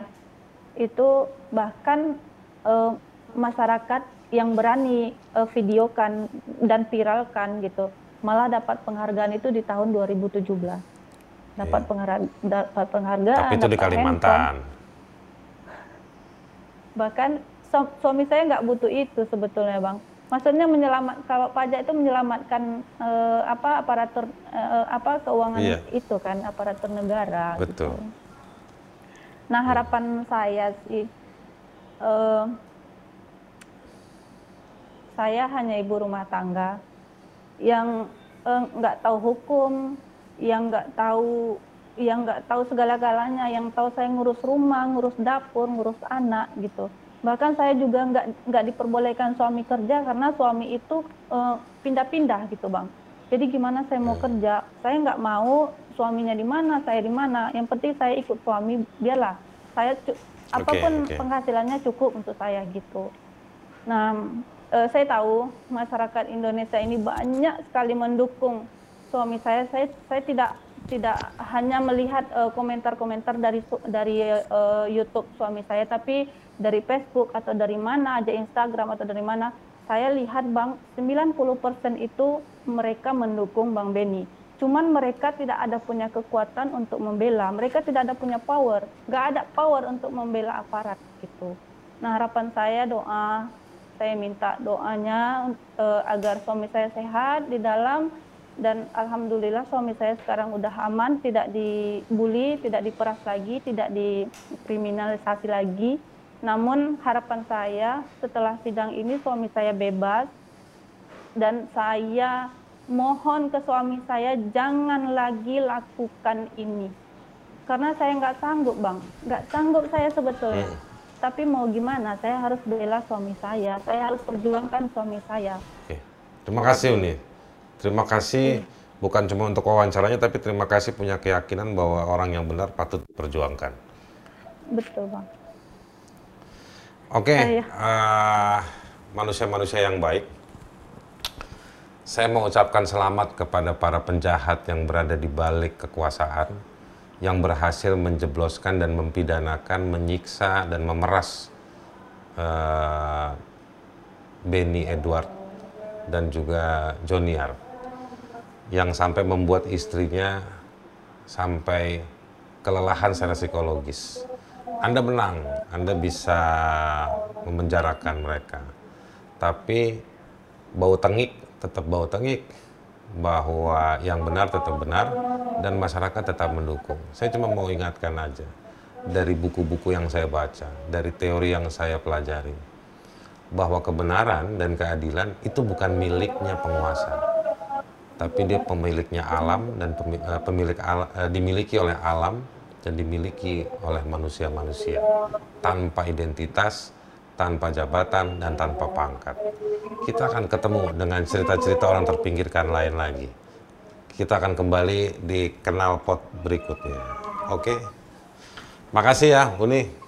Itu 0.76 1.26
bahkan 1.50 2.14
eh, 2.62 2.92
masyarakat 3.34 4.02
yang 4.30 4.54
berani 4.54 5.10
eh, 5.12 5.48
videokan 5.52 6.30
dan 6.62 6.86
viralkan 6.86 7.62
gitu 7.62 7.90
malah 8.22 8.50
dapat 8.50 8.82
penghargaan 8.82 9.34
itu 9.34 9.50
di 9.50 9.62
tahun 9.62 9.94
2017 9.94 10.50
dapat 11.56 11.78
Iya. 11.78 11.88
penghargaan 11.88 12.24
dapat 12.42 12.86
penghargaan 12.90 13.38
Tapi 13.40 13.56
itu 13.56 13.68
di 13.68 13.78
dapat 13.78 13.86
handphone. 13.86 13.94
Kalimantan. 13.94 14.54
bahkan 16.96 17.30
su- 17.66 17.92
suami 18.00 18.24
saya 18.24 18.48
nggak 18.48 18.66
butuh 18.66 18.88
itu 18.88 19.22
sebetulnya 19.26 19.78
bang 19.78 19.98
maksudnya 20.26 20.66
menyelamat 20.66 21.30
kalau 21.30 21.54
pajak 21.54 21.86
itu 21.86 21.94
menyelamatkan 21.94 22.64
eh, 22.98 23.42
apa 23.46 23.82
aparatur 23.82 24.26
eh, 24.50 24.86
apa 24.90 25.22
keuangan 25.22 25.62
Iya. 25.62 25.78
itu 25.94 26.16
kan 26.18 26.42
aparatur 26.42 26.90
negara 26.90 27.56
Betul. 27.56 27.94
gitu. 27.94 28.10
nah 29.46 29.62
harapan 29.62 30.26
saya 30.26 30.74
sih 30.86 31.06
eh, 32.02 32.46
saya 35.16 35.48
hanya 35.48 35.80
ibu 35.80 35.96
rumah 35.96 36.26
tangga 36.28 36.82
yang 37.62 38.10
eh, 38.44 38.64
nggak 38.74 39.06
tahu 39.06 39.18
hukum 39.22 39.94
yang 40.42 40.68
nggak 40.68 40.92
tahu 40.98 41.56
yang 41.96 42.28
nggak 42.28 42.44
tahu 42.52 42.68
segala-galanya 42.68 43.48
yang 43.48 43.72
tahu 43.72 43.88
saya 43.96 44.12
ngurus 44.12 44.42
rumah 44.44 44.84
ngurus 44.84 45.16
dapur 45.16 45.70
ngurus 45.70 45.96
anak 46.10 46.52
gitu 46.60 46.92
bahkan 47.26 47.58
saya 47.58 47.74
juga 47.74 48.06
nggak 48.06 48.26
nggak 48.46 48.64
diperbolehkan 48.70 49.34
suami 49.34 49.66
kerja 49.66 50.06
karena 50.06 50.30
suami 50.38 50.78
itu 50.78 51.02
eh, 51.34 51.56
pindah-pindah 51.82 52.54
gitu 52.54 52.70
bang. 52.70 52.86
Jadi 53.34 53.50
gimana 53.50 53.82
saya 53.90 53.98
mau 53.98 54.18
kerja? 54.22 54.62
Saya 54.86 54.96
nggak 55.02 55.18
mau 55.18 55.74
suaminya 55.98 56.38
di 56.38 56.46
mana 56.46 56.86
saya 56.86 57.02
di 57.02 57.10
mana. 57.10 57.50
Yang 57.58 57.68
penting 57.74 57.92
saya 57.98 58.14
ikut 58.22 58.38
suami 58.46 58.86
biarlah. 59.02 59.42
Saya 59.74 59.98
apa 60.54 60.72
pun 60.72 60.94
oke. 61.10 61.18
penghasilannya 61.18 61.78
cukup 61.82 62.22
untuk 62.22 62.38
saya 62.38 62.62
gitu. 62.70 63.10
Nah, 63.90 64.14
eh, 64.70 64.88
saya 64.94 65.06
tahu 65.10 65.50
masyarakat 65.74 66.30
Indonesia 66.30 66.78
ini 66.78 67.02
banyak 67.02 67.66
sekali 67.70 67.98
mendukung 67.98 68.70
suami 69.10 69.42
saya. 69.42 69.66
Saya 69.74 69.90
saya 70.06 70.22
tidak 70.22 70.52
tidak 70.86 71.18
hanya 71.42 71.82
melihat 71.82 72.30
eh, 72.30 72.52
komentar-komentar 72.54 73.42
dari 73.42 73.66
su- 73.66 73.82
dari 73.90 74.22
eh, 74.22 74.86
YouTube 74.94 75.34
suami 75.34 75.66
saya, 75.66 75.90
tapi 75.90 76.30
dari 76.56 76.80
Facebook 76.84 77.32
atau 77.36 77.52
dari 77.52 77.76
mana 77.76 78.24
aja 78.24 78.32
Instagram 78.32 78.96
atau 78.96 79.06
dari 79.06 79.24
mana 79.24 79.52
saya 79.86 80.10
lihat 80.14 80.50
Bang 80.50 80.82
90% 80.98 81.38
itu 82.02 82.42
mereka 82.66 83.14
mendukung 83.14 83.78
Bang 83.78 83.94
Beni. 83.94 84.26
Cuman 84.56 84.96
mereka 84.96 85.36
tidak 85.36 85.60
ada 85.60 85.78
punya 85.84 86.08
kekuatan 86.08 86.72
untuk 86.72 86.98
membela, 87.04 87.52
mereka 87.52 87.84
tidak 87.84 88.08
ada 88.08 88.16
punya 88.16 88.40
power, 88.40 88.88
nggak 89.06 89.24
ada 89.36 89.42
power 89.52 89.84
untuk 89.92 90.10
membela 90.16 90.64
aparat 90.64 90.96
gitu. 91.20 91.54
Nah 92.00 92.16
harapan 92.16 92.50
saya 92.56 92.88
doa, 92.88 93.52
saya 94.00 94.14
minta 94.16 94.56
doanya 94.64 95.52
eh, 95.76 96.02
agar 96.08 96.40
suami 96.48 96.72
saya 96.72 96.88
sehat 96.96 97.52
di 97.52 97.60
dalam 97.60 98.08
dan 98.56 98.88
alhamdulillah 98.96 99.68
suami 99.68 99.92
saya 100.00 100.16
sekarang 100.24 100.56
udah 100.56 100.72
aman, 100.88 101.20
tidak 101.20 101.52
dibully, 101.52 102.56
tidak 102.64 102.88
diperas 102.88 103.20
lagi, 103.28 103.60
tidak 103.60 103.92
dikriminalisasi 103.92 105.48
lagi. 105.52 106.00
Namun 106.44 107.00
harapan 107.04 107.42
saya 107.48 107.92
setelah 108.20 108.60
sidang 108.64 108.92
ini 108.92 109.20
suami 109.24 109.48
saya 109.56 109.72
bebas 109.72 110.28
dan 111.36 111.68
saya 111.72 112.52
mohon 112.92 113.52
ke 113.52 113.60
suami 113.64 114.00
saya 114.10 114.36
jangan 114.52 115.16
lagi 115.16 115.64
lakukan 115.64 116.52
ini. 116.60 116.92
Karena 117.66 117.96
saya 117.98 118.12
nggak 118.20 118.38
sanggup 118.40 118.78
bang. 118.78 118.98
Nggak 119.26 119.42
sanggup 119.50 119.86
saya 119.90 120.10
sebetulnya. 120.12 120.70
Tapi 121.18 121.42
mau 121.48 121.66
gimana? 121.72 122.14
Saya 122.22 122.38
harus 122.44 122.62
bela 122.68 123.02
suami 123.10 123.34
saya. 123.42 123.82
Saya 123.82 124.12
harus 124.12 124.22
perjuangkan 124.22 124.92
suami 124.94 125.18
saya. 125.26 125.58
Oke. 125.88 125.98
Terima 126.46 126.62
kasih 126.62 126.94
Uni. 126.94 127.14
Terima 127.82 128.06
kasih 128.06 128.62
bukan 129.04 129.28
cuma 129.28 129.52
untuk 129.52 129.66
wawancaranya 129.68 130.18
tapi 130.22 130.40
terima 130.40 130.66
kasih 130.66 130.96
punya 130.96 131.20
keyakinan 131.20 131.76
bahwa 131.76 132.08
orang 132.08 132.32
yang 132.32 132.46
benar 132.48 132.72
patut 132.72 133.04
diperjuangkan. 133.12 133.76
betul 134.66 135.06
bang 135.14 135.26
Oke, 137.14 137.38
Iya. 137.38 137.64
eh, 137.70 138.60
manusia-manusia 139.14 139.86
yang 139.86 140.02
baik. 140.02 140.26
Saya 142.06 142.30
mau 142.30 142.50
ucapkan 142.50 142.86
selamat 142.86 143.38
kepada 143.38 143.74
para 143.78 144.02
penjahat 144.02 144.66
yang 144.66 144.90
berada 144.90 145.14
di 145.14 145.30
balik 145.30 145.86
kekuasaan, 145.86 146.54
yang 147.22 147.42
berhasil 147.46 147.94
menjebloskan 147.94 148.82
dan 148.82 148.98
mempidanakan, 148.98 149.90
menyiksa 149.94 150.66
dan 150.66 150.86
memeras 150.86 151.54
eh, 152.36 153.30
Benny 154.46 154.90
Edward 154.90 155.30
dan 156.10 156.30
juga 156.34 156.94
Joniar, 157.06 157.54
yang 158.74 158.94
sampai 158.94 159.22
membuat 159.22 159.70
istrinya 159.70 160.42
sampai 161.30 162.02
kelelahan 162.66 163.14
secara 163.14 163.38
psikologis. 163.38 164.26
Anda 164.82 165.02
menang, 165.04 165.38
Anda 165.72 165.94
bisa 165.96 166.40
memenjarakan 167.46 168.16
mereka. 168.24 168.60
Tapi 169.40 170.00
bau 170.76 170.96
tengik 171.00 171.32
tetap 171.62 171.86
bau 171.88 172.06
tengik, 172.06 172.46
bahwa 173.16 174.02
yang 174.02 174.26
benar 174.26 174.50
tetap 174.50 174.76
benar 174.82 175.08
dan 175.62 175.78
masyarakat 175.78 176.24
tetap 176.36 176.50
mendukung. 176.52 177.00
Saya 177.16 177.32
cuma 177.32 177.48
mau 177.48 177.70
ingatkan 177.70 178.12
aja 178.18 178.46
dari 179.06 179.38
buku-buku 179.38 179.94
yang 179.94 180.10
saya 180.10 180.26
baca, 180.26 180.68
dari 180.90 181.14
teori 181.14 181.54
yang 181.54 181.70
saya 181.70 182.02
pelajari, 182.02 182.54
bahwa 183.54 183.80
kebenaran 183.80 184.58
dan 184.58 184.74
keadilan 184.74 185.38
itu 185.46 185.62
bukan 185.62 185.94
miliknya 185.96 186.58
penguasa, 186.60 187.14
tapi 188.18 188.50
dia 188.50 188.60
pemiliknya 188.66 189.22
alam 189.22 189.78
dan 189.78 189.94
eh, 189.94 190.42
pemilik 190.42 190.78
al- 190.82 191.12
eh, 191.14 191.30
dimiliki 191.30 191.78
oleh 191.78 191.96
alam 192.02 192.42
dan 192.86 192.94
dimiliki 192.94 193.66
oleh 193.82 194.06
manusia-manusia 194.06 195.02
tanpa 195.66 196.06
identitas, 196.06 196.94
tanpa 197.34 197.74
jabatan 197.74 198.38
dan 198.38 198.54
tanpa 198.54 198.86
pangkat. 198.94 199.34
Kita 200.06 200.30
akan 200.30 200.46
ketemu 200.46 200.94
dengan 200.94 201.26
cerita-cerita 201.26 201.90
orang 201.90 202.06
terpinggirkan 202.06 202.70
lain 202.70 202.94
lagi. 202.94 203.30
Kita 204.14 204.38
akan 204.38 204.54
kembali 204.54 205.26
di 205.26 205.50
kenal 205.66 205.98
pot 206.06 206.22
berikutnya. 206.46 207.02
Oke. 207.50 207.74
Makasih 208.94 209.30
ya, 209.34 209.44
Uni. 209.58 210.05